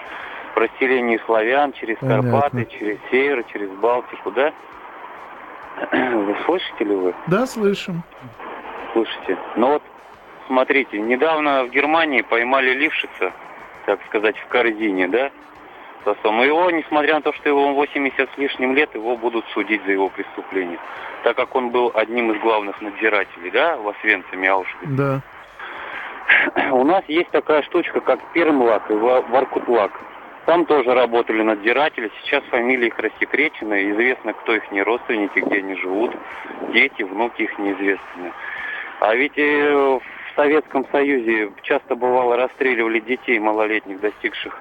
в 0.57 0.59
расселении 0.59 1.21
славян 1.25 1.73
через 1.73 1.99
Понятно. 1.99 2.41
Карпаты, 2.41 2.65
через 2.77 2.99
север, 3.13 3.45
через 3.45 3.71
Балтику, 3.71 4.33
да? 4.33 4.53
Вы 5.93 6.37
слышите 6.47 6.83
ли 6.83 6.97
вы? 6.97 7.15
Да, 7.29 7.47
слышим. 7.47 8.03
Слышите? 8.93 9.39
Ну 9.55 9.69
вот, 9.75 9.83
смотрите, 10.49 10.99
недавно 10.99 11.63
в 11.63 11.71
Германии 11.71 12.23
поймали 12.23 12.73
Лившица, 12.73 13.33
так 13.87 14.01
сказать, 14.07 14.37
в 14.39 14.47
корзине, 14.49 15.09
да? 15.09 15.31
Но 16.25 16.45
его, 16.45 16.71
несмотря 16.71 17.15
на 17.15 17.23
то, 17.23 17.33
что 17.33 17.49
его 17.49 17.73
80 17.75 18.29
с 18.35 18.39
лишним 18.39 18.75
лет, 18.75 18.95
его 18.95 19.17
будут 19.17 19.45
судить 19.55 19.85
за 19.85 19.93
его 19.93 20.09
преступление. 20.09 20.79
Так 21.23 21.37
как 21.37 21.55
он 21.55 21.71
был 21.71 21.93
одним 21.95 22.33
из 22.33 22.41
главных 22.41 22.81
надзирателей, 22.81 23.51
да, 23.51 23.77
в 23.77 23.89
Освенциме 23.89 24.51
Аушвице. 24.51 24.87
Да. 24.87 25.21
У 26.73 26.85
нас 26.85 27.05
есть 27.07 27.31
такая 27.31 27.63
штучка, 27.63 28.01
как 28.01 28.21
Пермлак 28.33 28.91
и 28.91 28.95
Воркутлак. 28.95 29.93
Там 30.47 30.67
тоже 30.67 30.93
работали 30.93 31.43
надзиратели, 31.43 32.11
сейчас 32.23 32.43
фамилии 32.51 32.89
их 32.89 32.99
рассекречены, 32.99 33.93
известно, 33.93 34.33
кто 34.33 34.57
их 34.57 34.73
не 34.73 34.83
родственники, 34.83 35.39
где 35.39 35.59
они 35.59 35.77
живут, 35.77 36.17
дети, 36.73 37.03
внуки 37.03 37.43
их 37.43 37.57
неизвестны. 37.59 38.33
А 38.99 39.15
ведь 39.15 39.37
э, 39.37 40.01
в 40.33 40.37
Советском 40.37 40.87
Союзе 40.91 41.53
часто 41.63 41.95
бывало 41.95 42.37
расстреливали 42.37 43.01
детей 43.01 43.39
малолетних, 43.39 44.01
достигших 44.01 44.55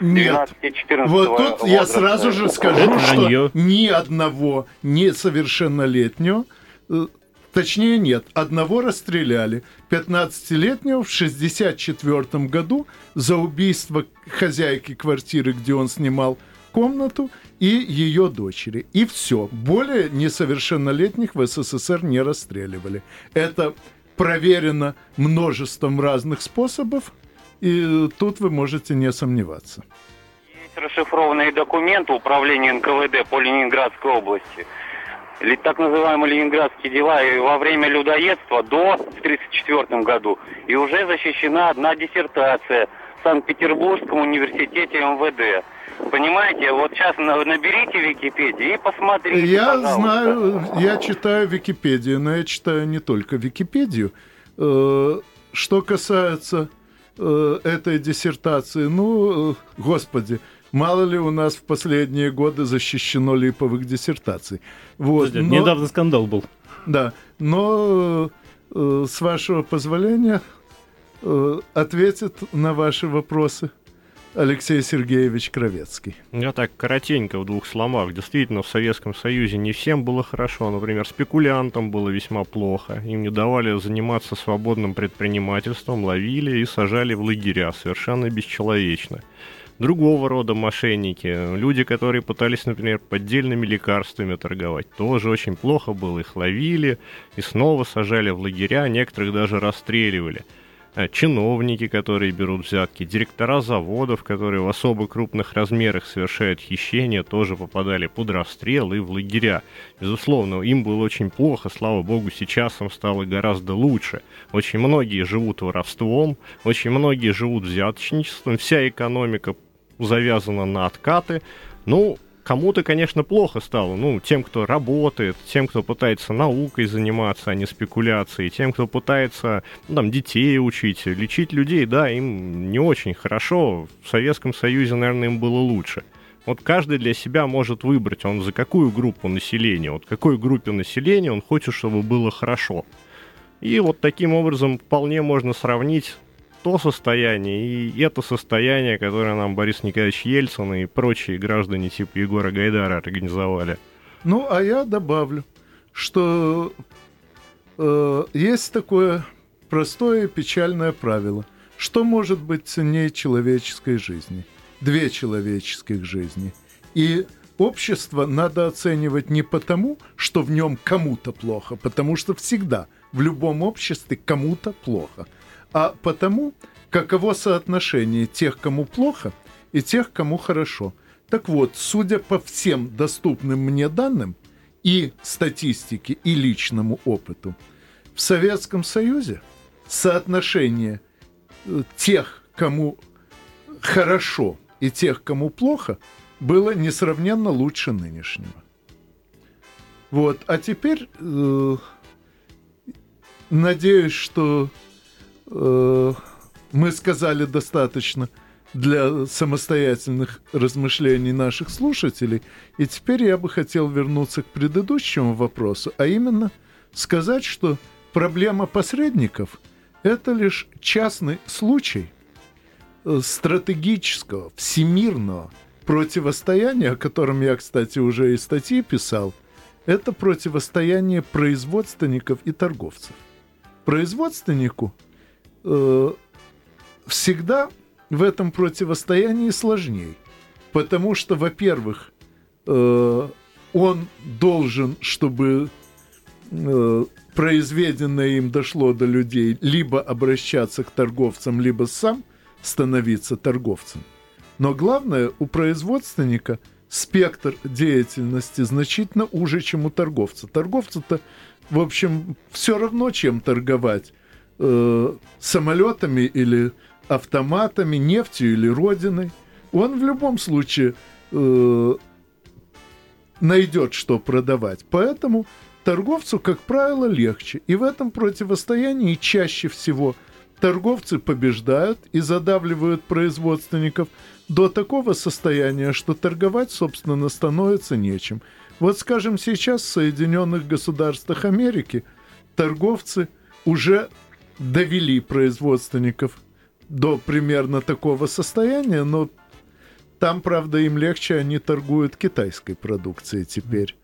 нет. 0.00 0.48
Вот 1.06 1.58
тут 1.58 1.68
я 1.68 1.84
сразу 1.86 2.32
же 2.32 2.48
скажу, 2.48 2.98
что 2.98 3.50
ни 3.54 3.86
одного 3.88 4.66
несовершеннолетнего, 4.82 6.44
э, 6.88 7.06
точнее 7.52 7.98
нет, 7.98 8.24
одного 8.32 8.80
расстреляли, 8.80 9.64
15-летнего 9.90 11.02
в 11.02 11.10
64 11.10 12.44
году 12.46 12.86
за 13.14 13.36
убийство 13.36 14.04
хозяйки 14.28 14.94
квартиры, 14.94 15.52
где 15.52 15.74
он 15.74 15.88
снимал 15.88 16.38
комнату, 16.70 17.30
и 17.58 17.66
ее 17.66 18.28
дочери. 18.28 18.86
И 18.92 19.04
все. 19.04 19.48
Более 19.50 20.10
несовершеннолетних 20.10 21.34
в 21.34 21.44
СССР 21.44 22.04
не 22.04 22.20
расстреливали. 22.20 23.02
Это 23.34 23.74
проверено 24.18 24.94
множеством 25.16 26.00
разных 26.00 26.42
способов, 26.42 27.12
и 27.60 28.08
тут 28.18 28.40
вы 28.40 28.50
можете 28.50 28.94
не 28.94 29.10
сомневаться. 29.12 29.84
Есть 30.62 30.76
расшифрованные 30.76 31.52
документы 31.52 32.12
управления 32.12 32.74
НКВД 32.74 33.26
по 33.30 33.40
Ленинградской 33.40 34.10
области. 34.10 34.66
Так 35.62 35.78
называемые 35.78 36.34
ленинградские 36.34 36.92
дела 36.92 37.22
и 37.22 37.38
во 37.38 37.58
время 37.58 37.88
людоедства 37.88 38.62
до 38.64 38.94
1934 38.94 40.02
году. 40.02 40.38
И 40.66 40.74
уже 40.74 41.06
защищена 41.06 41.70
одна 41.70 41.94
диссертация 41.94 42.88
в 43.20 43.22
Санкт-Петербургском 43.22 44.18
университете 44.18 44.98
МВД. 44.98 45.64
Понимаете, 46.10 46.72
вот 46.72 46.92
сейчас 46.92 47.16
наберите 47.18 48.00
Википедию 48.00 48.74
и 48.74 48.78
посмотрите. 48.78 49.46
Я 49.46 49.66
пожалуйста. 49.66 49.94
знаю, 49.94 50.62
я 50.78 50.96
читаю 50.96 51.48
Википедию, 51.48 52.20
но 52.20 52.36
я 52.36 52.44
читаю 52.44 52.86
не 52.88 52.98
только 52.98 53.36
Википедию. 53.36 54.12
Э, 54.56 55.20
что 55.52 55.82
касается 55.82 56.68
э, 57.18 57.58
этой 57.64 57.98
диссертации, 57.98 58.86
ну, 58.86 59.52
э, 59.52 59.54
господи, 59.76 60.40
мало 60.72 61.04
ли 61.04 61.18
у 61.18 61.30
нас 61.30 61.56
в 61.56 61.62
последние 61.62 62.30
годы 62.30 62.64
защищено 62.64 63.34
липовых 63.34 63.84
диссертаций. 63.84 64.60
Вот, 64.98 65.34
но, 65.34 65.40
недавно 65.40 65.86
скандал 65.86 66.26
был. 66.26 66.44
Да, 66.86 67.12
но 67.38 68.30
э, 68.74 69.04
с 69.08 69.20
вашего 69.20 69.62
позволения 69.62 70.40
э, 71.22 71.60
ответит 71.74 72.36
на 72.52 72.74
ваши 72.74 73.06
вопросы 73.06 73.70
Алексей 74.34 74.82
Сергеевич 74.82 75.50
Кровецкий. 75.50 76.14
Я 76.32 76.52
так 76.52 76.70
коротенько 76.76 77.38
в 77.38 77.46
двух 77.46 77.66
словах. 77.66 78.12
Действительно, 78.12 78.62
в 78.62 78.68
Советском 78.68 79.14
Союзе 79.14 79.56
не 79.56 79.72
всем 79.72 80.04
было 80.04 80.22
хорошо. 80.22 80.70
Например, 80.70 81.06
спекулянтам 81.06 81.90
было 81.90 82.10
весьма 82.10 82.44
плохо. 82.44 83.02
Им 83.06 83.22
не 83.22 83.30
давали 83.30 83.78
заниматься 83.80 84.36
свободным 84.36 84.94
предпринимательством, 84.94 86.04
ловили 86.04 86.58
и 86.58 86.66
сажали 86.66 87.14
в 87.14 87.22
лагеря 87.22 87.72
совершенно 87.72 88.28
бесчеловечно. 88.28 89.22
Другого 89.78 90.28
рода 90.28 90.54
мошенники, 90.54 91.56
люди, 91.56 91.84
которые 91.84 92.20
пытались, 92.20 92.66
например, 92.66 92.98
поддельными 92.98 93.64
лекарствами 93.64 94.34
торговать, 94.34 94.90
тоже 94.96 95.30
очень 95.30 95.56
плохо 95.56 95.92
было. 95.92 96.18
Их 96.18 96.36
ловили 96.36 96.98
и 97.36 97.40
снова 97.40 97.84
сажали 97.84 98.30
в 98.30 98.40
лагеря, 98.40 98.88
некоторых 98.88 99.32
даже 99.32 99.58
расстреливали. 99.60 100.44
Э, 100.98 101.06
чиновники, 101.06 101.86
которые 101.86 102.32
берут 102.32 102.66
взятки, 102.66 103.04
директора 103.04 103.60
заводов, 103.60 104.24
которые 104.24 104.62
в 104.62 104.68
особо 104.68 105.06
крупных 105.06 105.52
размерах 105.52 106.04
совершают 106.04 106.58
хищения, 106.58 107.22
тоже 107.22 107.54
попадали 107.54 108.08
под 108.08 108.30
расстрел 108.30 108.92
и 108.92 108.98
в 108.98 109.12
лагеря. 109.12 109.62
Безусловно, 110.00 110.60
им 110.62 110.82
было 110.82 111.04
очень 111.04 111.30
плохо, 111.30 111.68
слава 111.68 112.02
богу, 112.02 112.32
сейчас 112.32 112.80
им 112.80 112.90
стало 112.90 113.24
гораздо 113.24 113.74
лучше. 113.74 114.22
Очень 114.50 114.80
многие 114.80 115.22
живут 115.22 115.62
воровством, 115.62 116.36
очень 116.64 116.90
многие 116.90 117.30
живут 117.32 117.62
взяточничеством, 117.62 118.58
вся 118.58 118.88
экономика 118.88 119.54
завязана 120.00 120.64
на 120.64 120.86
откаты. 120.86 121.42
Ну, 121.86 122.18
кому-то, 122.48 122.82
конечно, 122.82 123.24
плохо 123.24 123.60
стало. 123.60 123.94
Ну, 123.94 124.20
тем, 124.20 124.42
кто 124.42 124.64
работает, 124.64 125.36
тем, 125.46 125.66
кто 125.66 125.82
пытается 125.82 126.32
наукой 126.32 126.86
заниматься, 126.86 127.50
а 127.50 127.54
не 127.54 127.66
спекуляцией, 127.66 128.48
тем, 128.48 128.72
кто 128.72 128.86
пытается, 128.86 129.62
ну, 129.86 129.96
там, 129.96 130.10
детей 130.10 130.58
учить, 130.58 131.04
лечить 131.04 131.52
людей, 131.52 131.84
да, 131.84 132.10
им 132.10 132.70
не 132.70 132.78
очень 132.78 133.12
хорошо. 133.12 133.86
В 134.02 134.08
Советском 134.08 134.54
Союзе, 134.54 134.94
наверное, 134.94 135.28
им 135.28 135.38
было 135.40 135.58
лучше. 135.58 136.04
Вот 136.46 136.62
каждый 136.62 136.96
для 136.96 137.12
себя 137.12 137.46
может 137.46 137.84
выбрать, 137.84 138.24
он 138.24 138.40
за 138.40 138.52
какую 138.52 138.90
группу 138.92 139.28
населения, 139.28 139.90
вот 139.90 140.06
какой 140.06 140.38
группе 140.38 140.72
населения 140.72 141.30
он 141.30 141.42
хочет, 141.42 141.74
чтобы 141.74 142.00
было 142.00 142.30
хорошо. 142.30 142.86
И 143.60 143.78
вот 143.78 144.00
таким 144.00 144.32
образом 144.32 144.78
вполне 144.78 145.20
можно 145.20 145.52
сравнить 145.52 146.16
то 146.68 146.78
состояние 146.78 147.88
и 147.88 148.02
это 148.02 148.20
состояние, 148.20 148.98
которое 148.98 149.34
нам 149.34 149.54
Борис 149.54 149.82
Николаевич 149.82 150.26
Ельцин 150.26 150.74
и 150.74 150.84
прочие 150.84 151.38
граждане 151.38 151.88
типа 151.88 152.18
Егора 152.18 152.50
Гайдара 152.50 152.98
организовали. 152.98 153.78
Ну, 154.24 154.46
а 154.50 154.62
я 154.62 154.84
добавлю, 154.84 155.44
что 155.92 156.74
э, 157.78 158.24
есть 158.34 158.70
такое 158.72 159.24
простое 159.70 160.28
печальное 160.28 160.92
правило. 160.92 161.46
Что 161.78 162.04
может 162.04 162.38
быть 162.38 162.66
ценнее 162.66 163.10
человеческой 163.10 163.96
жизни? 163.96 164.44
Две 164.82 165.08
человеческих 165.08 166.04
жизни. 166.04 166.52
И 166.94 167.24
общество 167.56 168.26
надо 168.26 168.66
оценивать 168.66 169.30
не 169.30 169.42
потому, 169.42 169.98
что 170.16 170.42
в 170.42 170.50
нем 170.50 170.78
кому-то 170.84 171.32
плохо, 171.32 171.76
потому 171.76 172.16
что 172.16 172.34
всегда 172.34 172.88
в 173.12 173.22
любом 173.22 173.62
обществе 173.62 174.18
кому-то 174.22 174.72
плохо– 174.72 175.26
а 175.72 175.94
потому, 176.02 176.54
каково 176.90 177.34
соотношение 177.34 178.26
тех, 178.26 178.58
кому 178.58 178.84
плохо, 178.84 179.32
и 179.72 179.82
тех, 179.82 180.12
кому 180.12 180.36
хорошо. 180.36 180.94
Так 181.28 181.48
вот, 181.48 181.72
судя 181.74 182.18
по 182.18 182.38
всем 182.38 182.94
доступным 182.96 183.60
мне 183.60 183.88
данным 183.88 184.34
и 184.82 185.12
статистике, 185.22 186.16
и 186.24 186.34
личному 186.34 187.00
опыту, 187.04 187.54
в 188.14 188.20
Советском 188.20 188.82
Союзе 188.82 189.42
соотношение 189.86 191.00
э, 191.66 191.82
тех, 191.96 192.42
кому 192.56 192.98
хорошо, 193.80 194.58
и 194.80 194.90
тех, 194.90 195.22
кому 195.22 195.50
плохо, 195.50 195.98
было 196.40 196.74
несравненно 196.74 197.50
лучше 197.50 197.92
нынешнего. 197.92 198.64
Вот, 200.10 200.40
а 200.46 200.56
теперь 200.58 201.08
э, 201.18 201.76
надеюсь, 203.50 204.12
что 204.12 204.70
Э, 205.50 206.12
мы 206.72 206.92
сказали 206.92 207.44
достаточно 207.44 208.28
для 208.74 209.26
самостоятельных 209.26 210.42
размышлений 210.52 211.32
наших 211.32 211.70
слушателей. 211.70 212.42
И 212.76 212.86
теперь 212.86 213.24
я 213.24 213.38
бы 213.38 213.48
хотел 213.48 213.88
вернуться 213.88 214.42
к 214.42 214.46
предыдущему 214.46 215.34
вопросу, 215.34 215.92
а 215.96 216.06
именно 216.06 216.50
сказать, 216.92 217.44
что 217.44 217.78
проблема 218.12 218.66
посредников– 218.66 219.60
это 220.02 220.32
лишь 220.32 220.68
частный 220.80 221.38
случай 221.46 222.10
э, 223.04 223.20
стратегического, 223.22 224.52
всемирного 224.56 225.50
противостояния, 225.86 226.90
о 226.90 226.96
котором 226.96 227.40
я, 227.40 227.56
кстати, 227.56 227.98
уже 227.98 228.34
и 228.34 228.36
статьи 228.36 228.82
писал, 228.82 229.32
это 229.86 230.12
противостояние 230.12 231.22
производственников 231.22 232.40
и 232.44 232.52
торговцев. 232.52 233.12
Производственнику– 233.86 234.92
э, 235.68 236.12
всегда 237.06 237.68
в 238.10 238.22
этом 238.22 238.50
противостоянии 238.50 239.50
сложнее. 239.50 240.14
Потому 240.72 241.14
что, 241.14 241.34
во-первых, 241.34 242.12
э, 242.66 243.28
он 243.72 244.08
должен, 244.40 244.96
чтобы 245.00 245.68
э, 246.50 247.04
произведенное 247.34 248.28
им 248.38 248.50
дошло 248.50 248.92
до 248.92 249.04
людей, 249.04 249.58
либо 249.60 250.00
обращаться 250.00 250.84
к 250.84 250.90
торговцам, 250.90 251.60
либо 251.60 251.84
сам 251.84 252.24
становиться 252.62 253.36
торговцем. 253.36 254.02
Но 254.58 254.74
главное, 254.74 255.30
у 255.38 255.46
производственника 255.46 256.58
спектр 256.88 257.54
деятельности 257.62 258.62
значительно 258.62 259.28
уже, 259.30 259.60
чем 259.60 259.84
у 259.86 259.90
торговца. 259.90 260.46
Торговцу-то, 260.46 261.20
в 261.70 261.78
общем, 261.78 262.36
все 262.50 262.78
равно, 262.78 263.10
чем 263.10 263.40
торговать 263.40 264.12
э, 264.58 265.14
самолетами 265.38 266.22
или 266.22 266.72
автоматами, 267.08 267.96
нефтью 267.96 268.52
или 268.52 268.68
родиной, 268.68 269.30
он 269.72 269.98
в 269.98 270.04
любом 270.04 270.38
случае 270.38 270.94
э, 271.32 271.94
найдет, 273.40 273.94
что 273.94 274.18
продавать. 274.18 274.84
Поэтому 274.90 275.46
торговцу, 275.84 276.38
как 276.38 276.60
правило, 276.60 277.06
легче. 277.06 277.62
И 277.66 277.76
в 277.76 277.82
этом 277.82 278.10
противостоянии 278.10 279.14
чаще 279.14 279.68
всего 279.68 280.14
торговцы 280.60 281.18
побеждают 281.18 281.98
и 282.12 282.20
задавливают 282.20 283.02
производственников 283.04 284.08
до 284.48 284.68
такого 284.68 285.12
состояния, 285.12 285.92
что 285.92 286.14
торговать, 286.14 286.70
собственно, 286.70 287.28
становится 287.28 287.96
нечем. 287.96 288.42
Вот, 288.80 288.98
скажем, 288.98 289.38
сейчас 289.38 289.82
в 289.82 289.86
Соединенных 289.86 290.66
Государствах 290.66 291.44
Америки 291.44 292.04
торговцы 292.56 293.28
уже 293.64 294.08
довели 294.58 295.20
производственников 295.20 296.38
до 296.88 297.18
примерно 297.18 297.80
такого 297.80 298.26
состояния, 298.26 299.04
но 299.04 299.28
там, 300.18 300.40
правда, 300.40 300.78
им 300.78 300.98
легче, 300.98 301.36
они 301.36 301.58
торгуют 301.58 302.16
китайской 302.16 302.74
продукцией 302.74 303.44
теперь. 303.44 303.94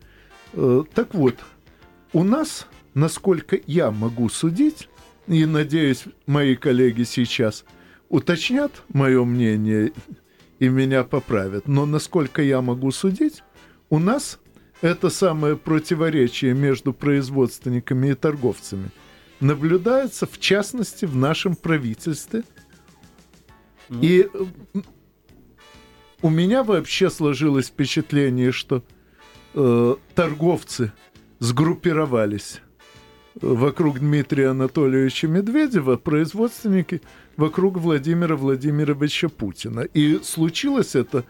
Э, 0.53 0.83
так 0.93 1.13
вот, 1.13 1.35
у 2.13 2.23
нас, 2.23 2.67
насколько 2.93 3.59
я 3.67 3.91
могу 3.91 4.29
судить, 4.29 4.87
и 5.27 5.45
надеюсь, 5.45 6.05
мои 6.27 6.55
коллеги 6.55 7.03
сейчас 7.03 7.65
уточнят 8.09 8.71
мое 8.89 9.25
мнение 9.25 9.91
и 10.59 10.69
меня 10.69 11.03
поправят, 11.03 11.67
но 11.67 11.85
насколько 11.85 12.41
я 12.41 12.61
могу 12.61 12.91
судить, 12.91 13.43
у 13.89 13.99
нас 13.99 14.39
это 14.81 15.09
самое 15.09 15.57
противоречие 15.57 16.53
между 16.53 16.93
производственниками 16.93 18.09
и 18.09 18.13
торговцами– 18.13 18.89
наблюдается, 19.39 20.25
в 20.25 20.39
частности, 20.39 21.05
в 21.05 21.15
нашем 21.15 21.55
правительстве. 21.55 22.43
Mm. 23.89 23.99
И 24.01 24.29
у 26.21 26.29
меня 26.29 26.63
вообще 26.63 27.09
сложилось 27.09 27.67
впечатление, 27.67 28.51
что 28.51 28.83
э, 29.53 29.95
торговцы 30.15 30.91
сгруппировались 31.39 32.61
вокруг 33.35 33.99
Дмитрия 33.99 34.49
Анатольевича 34.49 35.27
Медведева, 35.27 35.97
производственники 35.97 37.01
вокруг 37.37 37.77
Владимира 37.77 38.35
Владимировича 38.35 39.29
Путина. 39.29 39.81
И 39.81 40.19
случилось 40.23 40.95
это, 40.95 41.25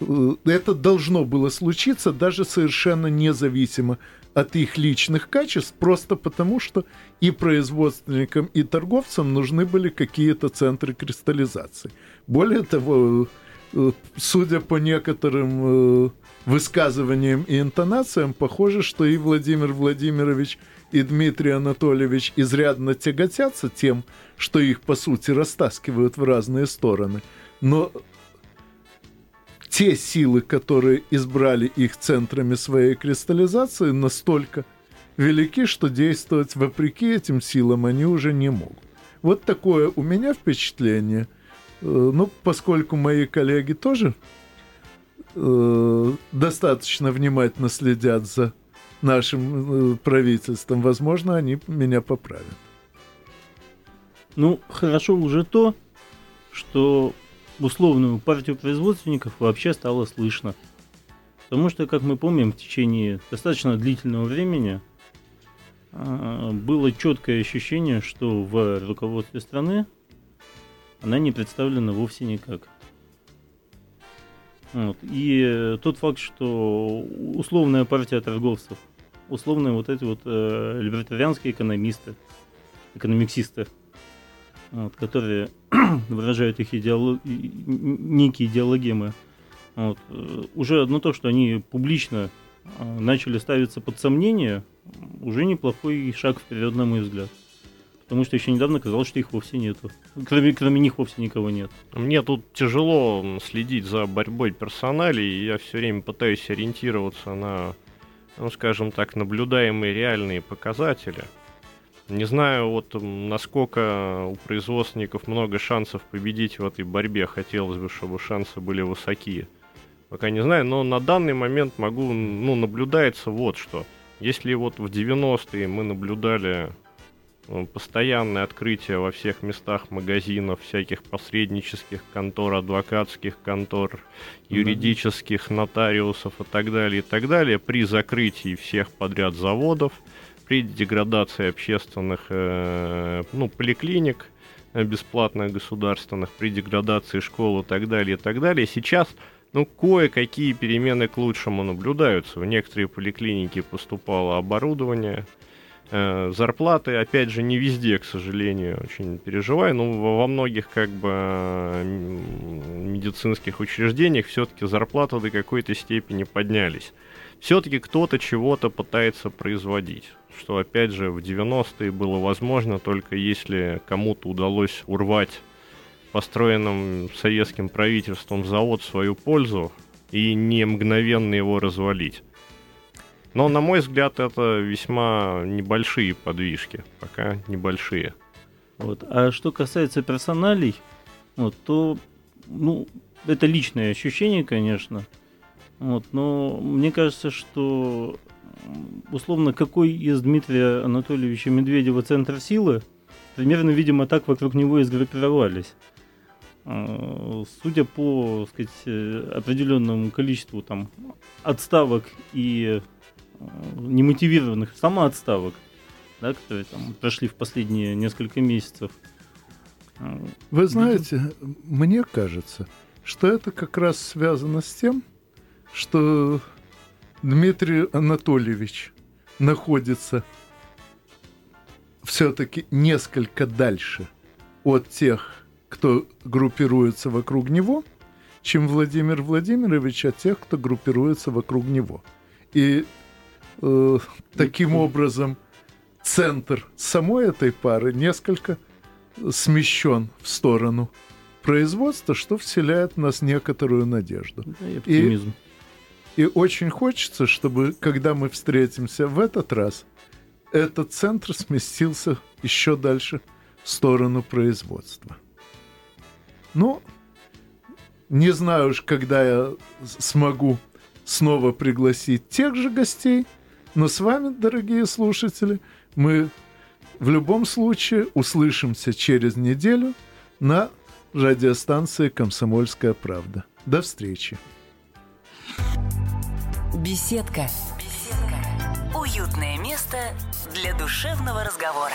э, 0.00 0.36
это 0.44 0.74
должно 0.74 1.24
было 1.24 1.50
случиться 1.50 2.12
даже 2.12 2.44
совершенно 2.44 3.08
независимо 3.08 3.98
от 4.34 4.56
их 4.56 4.78
личных 4.78 5.28
качеств, 5.28 5.74
просто 5.78 6.16
потому 6.16 6.60
что 6.60 6.84
и 7.20 7.30
производственникам, 7.30 8.46
и 8.54 8.62
торговцам 8.62 9.34
нужны 9.34 9.66
были 9.66 9.88
какие-то 9.88 10.48
центры 10.48 10.94
кристаллизации. 10.94 11.90
Более 12.26 12.62
того, 12.62 13.28
э, 13.72 13.92
судя 14.16 14.60
по 14.60 14.76
некоторым 14.76 16.06
э, 16.06 16.10
высказываниям 16.46 17.42
и 17.42 17.60
интонациям, 17.60 18.32
похоже, 18.32 18.82
что 18.82 19.04
и 19.04 19.16
Владимир 19.16 19.72
Владимирович, 19.72 20.58
и 20.92 21.02
Дмитрий 21.02 21.50
Анатольевич 21.50 22.32
изрядно 22.36 22.94
тяготятся 22.94 23.68
тем, 23.68 24.04
что 24.36 24.58
их, 24.58 24.80
по 24.80 24.94
сути, 24.94 25.30
растаскивают 25.30 26.16
в 26.16 26.24
разные 26.24 26.66
стороны. 26.66 27.22
Но 27.60 27.92
те 29.72 29.96
силы, 29.96 30.42
которые 30.42 31.02
избрали 31.10 31.72
их 31.76 31.96
центрами 31.96 32.56
своей 32.56 32.94
кристаллизации, 32.94 33.90
настолько 33.90 34.66
велики, 35.16 35.64
что 35.64 35.88
действовать 35.88 36.56
вопреки 36.56 37.10
этим 37.10 37.40
силам 37.40 37.86
они 37.86 38.04
уже 38.04 38.34
не 38.34 38.50
могут. 38.50 38.78
Вот 39.22 39.44
такое 39.44 39.90
у 39.96 40.02
меня 40.02 40.34
впечатление. 40.34 41.26
Э, 41.80 41.86
ну, 41.86 42.28
поскольку 42.42 42.96
мои 42.96 43.24
коллеги 43.26 43.72
тоже 43.72 44.12
э, 45.34 46.12
достаточно 46.32 47.10
внимательно 47.10 47.70
следят 47.70 48.26
за 48.26 48.52
нашим 49.00 49.94
э, 49.94 49.96
правительством, 49.96 50.82
возможно, 50.82 51.34
они 51.34 51.58
меня 51.66 52.02
поправят. 52.02 52.44
Ну, 54.36 54.60
хорошо 54.68 55.14
уже 55.16 55.44
то, 55.44 55.74
что 56.50 57.14
условную 57.64 58.18
партию 58.18 58.56
производственников 58.56 59.34
вообще 59.38 59.72
стало 59.72 60.04
слышно. 60.04 60.54
Потому 61.48 61.68
что, 61.68 61.86
как 61.86 62.02
мы 62.02 62.16
помним, 62.16 62.52
в 62.52 62.56
течение 62.56 63.20
достаточно 63.30 63.76
длительного 63.76 64.24
времени 64.24 64.80
а, 65.92 66.50
было 66.50 66.90
четкое 66.92 67.40
ощущение, 67.40 68.00
что 68.00 68.42
в 68.42 68.80
руководстве 68.86 69.40
страны 69.40 69.86
она 71.02 71.18
не 71.18 71.32
представлена 71.32 71.92
вовсе 71.92 72.24
никак. 72.24 72.68
Вот. 74.72 74.96
И 75.02 75.78
тот 75.82 75.98
факт, 75.98 76.18
что 76.18 77.04
условная 77.34 77.84
партия 77.84 78.20
торговцев, 78.22 78.78
условные 79.28 79.74
вот 79.74 79.88
эти 79.90 80.04
вот 80.04 80.20
э, 80.24 80.78
либертарианские 80.80 81.52
экономисты, 81.52 82.14
экономиксисты, 82.94 83.66
вот, 84.70 84.96
которые 84.96 85.50
выражают 86.08 86.60
их 86.60 86.74
идеолог... 86.74 87.20
некие 87.24 88.48
идеологемы, 88.48 89.12
вот, 89.74 89.98
э, 90.10 90.42
уже 90.54 90.82
одно 90.82 91.00
то, 91.00 91.12
что 91.12 91.28
они 91.28 91.62
публично 91.70 92.28
э, 92.78 92.98
начали 93.00 93.38
ставиться 93.38 93.80
под 93.80 93.98
сомнение, 93.98 94.64
уже 95.22 95.44
неплохой 95.44 96.12
шаг 96.16 96.38
вперед, 96.38 96.74
на 96.74 96.84
мой 96.84 97.00
взгляд. 97.00 97.28
Потому 98.04 98.24
что 98.26 98.36
еще 98.36 98.52
недавно 98.52 98.78
казалось, 98.78 99.08
что 99.08 99.18
их 99.18 99.32
вовсе 99.32 99.56
нету. 99.56 99.90
Кроме, 100.26 100.52
кроме 100.52 100.78
них 100.80 100.98
вовсе 100.98 101.22
никого 101.22 101.48
нет. 101.48 101.70
Мне 101.94 102.20
тут 102.20 102.52
тяжело 102.52 103.38
следить 103.42 103.86
за 103.86 104.04
борьбой 104.04 104.50
персоналей. 104.50 105.46
Я 105.46 105.56
все 105.56 105.78
время 105.78 106.02
пытаюсь 106.02 106.50
ориентироваться 106.50 107.34
на, 107.34 107.74
ну, 108.36 108.50
скажем 108.50 108.90
так, 108.90 109.16
наблюдаемые 109.16 109.94
реальные 109.94 110.42
показатели. 110.42 111.24
Не 112.12 112.26
знаю, 112.26 112.68
вот 112.68 112.92
насколько 112.92 114.26
у 114.26 114.34
производственников 114.34 115.26
много 115.26 115.58
шансов 115.58 116.02
победить 116.10 116.58
в 116.58 116.66
этой 116.66 116.84
борьбе. 116.84 117.26
Хотелось 117.26 117.78
бы, 117.78 117.88
чтобы 117.88 118.18
шансы 118.18 118.60
были 118.60 118.82
высокие. 118.82 119.48
Пока 120.10 120.28
не 120.28 120.42
знаю, 120.42 120.66
но 120.66 120.82
на 120.82 121.00
данный 121.00 121.32
момент 121.32 121.78
могу, 121.78 122.12
ну, 122.12 122.54
наблюдается 122.54 123.30
вот 123.30 123.56
что. 123.56 123.86
Если 124.20 124.52
вот 124.52 124.78
в 124.78 124.84
90-е 124.84 125.66
мы 125.68 125.84
наблюдали 125.84 126.70
э, 127.48 127.64
постоянное 127.72 128.42
открытие 128.42 128.98
во 128.98 129.10
всех 129.10 129.42
местах 129.42 129.90
магазинов, 129.90 130.60
всяких 130.60 131.02
посреднических 131.04 132.04
контор, 132.12 132.56
адвокатских 132.56 133.38
контор, 133.42 134.00
юридических 134.50 135.48
нотариусов 135.48 136.34
и 136.40 136.44
так 136.44 136.70
далее, 136.70 136.98
и 136.98 137.02
так 137.02 137.26
далее, 137.26 137.58
при 137.58 137.84
закрытии 137.84 138.54
всех 138.54 138.90
подряд 138.90 139.34
заводов, 139.34 139.94
при 140.46 140.62
деградации 140.62 141.48
общественных, 141.48 142.26
э, 142.28 143.22
ну, 143.32 143.48
поликлиник, 143.48 144.26
э, 144.74 144.84
бесплатных 144.84 145.52
государственных, 145.52 146.30
при 146.30 146.50
деградации 146.50 147.20
школ 147.20 147.60
и 147.60 147.64
так 147.64 147.88
далее, 147.88 148.16
и 148.16 148.20
так 148.20 148.40
далее. 148.40 148.66
Сейчас 148.66 149.08
ну, 149.52 149.66
кое-какие 149.66 150.54
перемены 150.54 151.08
к 151.08 151.18
лучшему 151.18 151.62
наблюдаются. 151.62 152.40
В 152.40 152.44
некоторые 152.44 152.88
поликлиники 152.88 153.60
поступало 153.60 154.38
оборудование, 154.38 155.26
э, 155.90 156.32
зарплаты, 156.34 156.96
опять 156.96 157.28
же, 157.30 157.42
не 157.42 157.58
везде, 157.58 157.98
к 157.98 158.04
сожалению, 158.04 158.80
очень 158.82 159.18
переживаю, 159.18 159.74
но 159.74 160.18
во 160.18 160.26
многих 160.26 160.70
как 160.70 160.88
бы 160.88 161.82
медицинских 161.84 163.60
учреждениях 163.60 164.26
все-таки 164.26 164.66
зарплаты 164.66 165.20
до 165.20 165.30
какой-то 165.30 165.74
степени 165.74 166.24
поднялись. 166.24 166.92
Все-таки 167.42 167.78
кто-то 167.78 168.18
чего-то 168.18 168.70
пытается 168.70 169.28
производить 169.28 170.12
что, 170.38 170.58
опять 170.58 170.92
же, 170.92 171.10
в 171.10 171.18
90-е 171.18 171.90
было 171.90 172.18
возможно 172.18 172.78
только 172.78 173.16
если 173.16 173.80
кому-то 173.86 174.28
удалось 174.28 174.82
урвать 174.86 175.40
построенным 176.12 177.08
советским 177.14 177.68
правительством 177.68 178.44
завод 178.44 178.82
в 178.82 178.86
свою 178.86 179.14
пользу 179.14 179.72
и 180.10 180.34
не 180.34 180.64
мгновенно 180.64 181.34
его 181.34 181.58
развалить. 181.58 182.22
Но, 183.34 183.48
на 183.48 183.60
мой 183.60 183.80
взгляд, 183.80 184.20
это 184.20 184.58
весьма 184.58 185.42
небольшие 185.46 186.14
подвижки, 186.14 186.84
пока 187.00 187.38
небольшие. 187.48 188.14
Вот. 188.76 189.04
А 189.08 189.32
что 189.32 189.52
касается 189.52 190.02
персоналей, 190.02 190.74
вот, 191.36 191.54
то 191.64 191.96
ну, 192.46 192.86
это 193.26 193.46
личное 193.46 193.90
ощущение, 193.90 194.44
конечно. 194.44 195.06
Вот, 195.82 196.04
но 196.12 196.60
мне 196.62 196.92
кажется, 196.92 197.32
что 197.32 198.16
условно 199.10 199.52
какой 199.52 199.90
из 199.90 200.22
Дмитрия 200.22 200.84
Анатольевича 200.84 201.50
Медведева 201.50 202.02
центр 202.02 202.38
силы, 202.38 202.82
примерно, 203.34 203.70
видимо, 203.70 204.06
так 204.06 204.28
вокруг 204.28 204.54
него 204.54 204.78
и 204.78 204.84
сгруппировались. 204.84 205.74
Э, 206.66 207.42
судя 207.64 207.82
по 207.82 208.46
сказать, 208.48 208.70
э, 208.84 209.32
определенному 209.34 210.12
количеству 210.12 210.62
там, 210.62 210.88
отставок 211.42 212.04
и 212.32 212.80
э, 213.40 213.46
немотивированных 213.74 214.76
самоотставок, 214.76 215.54
да, 216.20 216.32
которые 216.32 216.64
там 216.66 216.94
прошли 217.00 217.26
в 217.26 217.34
последние 217.34 217.96
несколько 217.96 218.40
месяцев. 218.40 218.92
Вы 220.52 220.68
знаете, 220.68 221.32
мне 221.64 222.04
кажется, 222.04 222.68
что 223.02 223.26
это 223.26 223.50
как 223.50 223.76
раз 223.78 223.98
связано 223.98 224.60
с 224.60 224.72
тем, 224.72 225.02
что 225.72 226.40
Дмитрий 227.22 227.88
Анатольевич 227.92 228.92
находится 229.38 230.24
все-таки 232.02 232.66
несколько 232.70 233.46
дальше 233.46 234.08
от 234.64 234.88
тех 234.88 235.42
кто 235.72 236.06
группируется 236.22 237.08
вокруг 237.08 237.48
него, 237.48 237.82
чем 238.42 238.68
Владимир 238.68 239.22
Владимирович 239.22 240.04
от 240.04 240.18
тех, 240.18 240.38
кто 240.38 240.58
группируется 240.58 241.30
вокруг 241.30 241.64
него. 241.64 242.04
И 242.52 242.84
э, 243.62 243.98
таким 244.34 244.76
образом 244.76 245.38
центр 246.02 246.66
самой 246.76 247.28
этой 247.28 247.52
пары 247.52 247.94
несколько 247.94 248.58
смещен 249.30 250.10
в 250.20 250.28
сторону 250.28 250.90
производства, 251.40 252.14
что 252.14 252.36
вселяет 252.36 252.92
в 252.96 252.96
нас 252.98 253.22
некоторую 253.22 253.86
надежду. 253.86 254.44
Да, 254.44 254.68
и 254.68 254.76
оптимизм. 254.76 255.30
И, 255.30 255.41
и 256.16 256.26
очень 256.26 256.70
хочется, 256.70 257.26
чтобы, 257.26 257.72
когда 257.72 258.14
мы 258.14 258.28
встретимся 258.28 259.06
в 259.06 259.18
этот 259.18 259.52
раз, 259.52 259.84
этот 260.52 260.92
центр 260.92 261.34
сместился 261.34 262.18
еще 262.42 262.76
дальше 262.76 263.20
в 263.62 263.70
сторону 263.70 264.22
производства. 264.22 265.16
Ну, 266.54 266.82
не 268.08 268.30
знаю 268.30 268.70
уж, 268.70 268.82
когда 268.82 269.24
я 269.24 269.52
смогу 269.98 270.58
снова 271.04 271.52
пригласить 271.52 272.28
тех 272.28 272.54
же 272.54 272.68
гостей, 272.68 273.26
но 273.74 273.88
с 273.88 274.00
вами, 274.00 274.34
дорогие 274.34 274.84
слушатели, 274.84 275.60
мы 275.94 276.28
в 276.98 277.08
любом 277.08 277.46
случае 277.46 278.08
услышимся 278.12 278.92
через 278.92 279.36
неделю 279.36 279.94
на 280.40 280.70
радиостанции 281.14 282.10
«Комсомольская 282.10 282.92
правда». 282.92 283.44
До 283.64 283.80
встречи. 283.80 284.38
Беседка. 286.74 287.48
Беседка. 287.78 288.98
Уютное 288.98 289.58
место 289.58 289.98
для 290.54 290.72
душевного 290.74 291.44
разговора. 291.44 291.92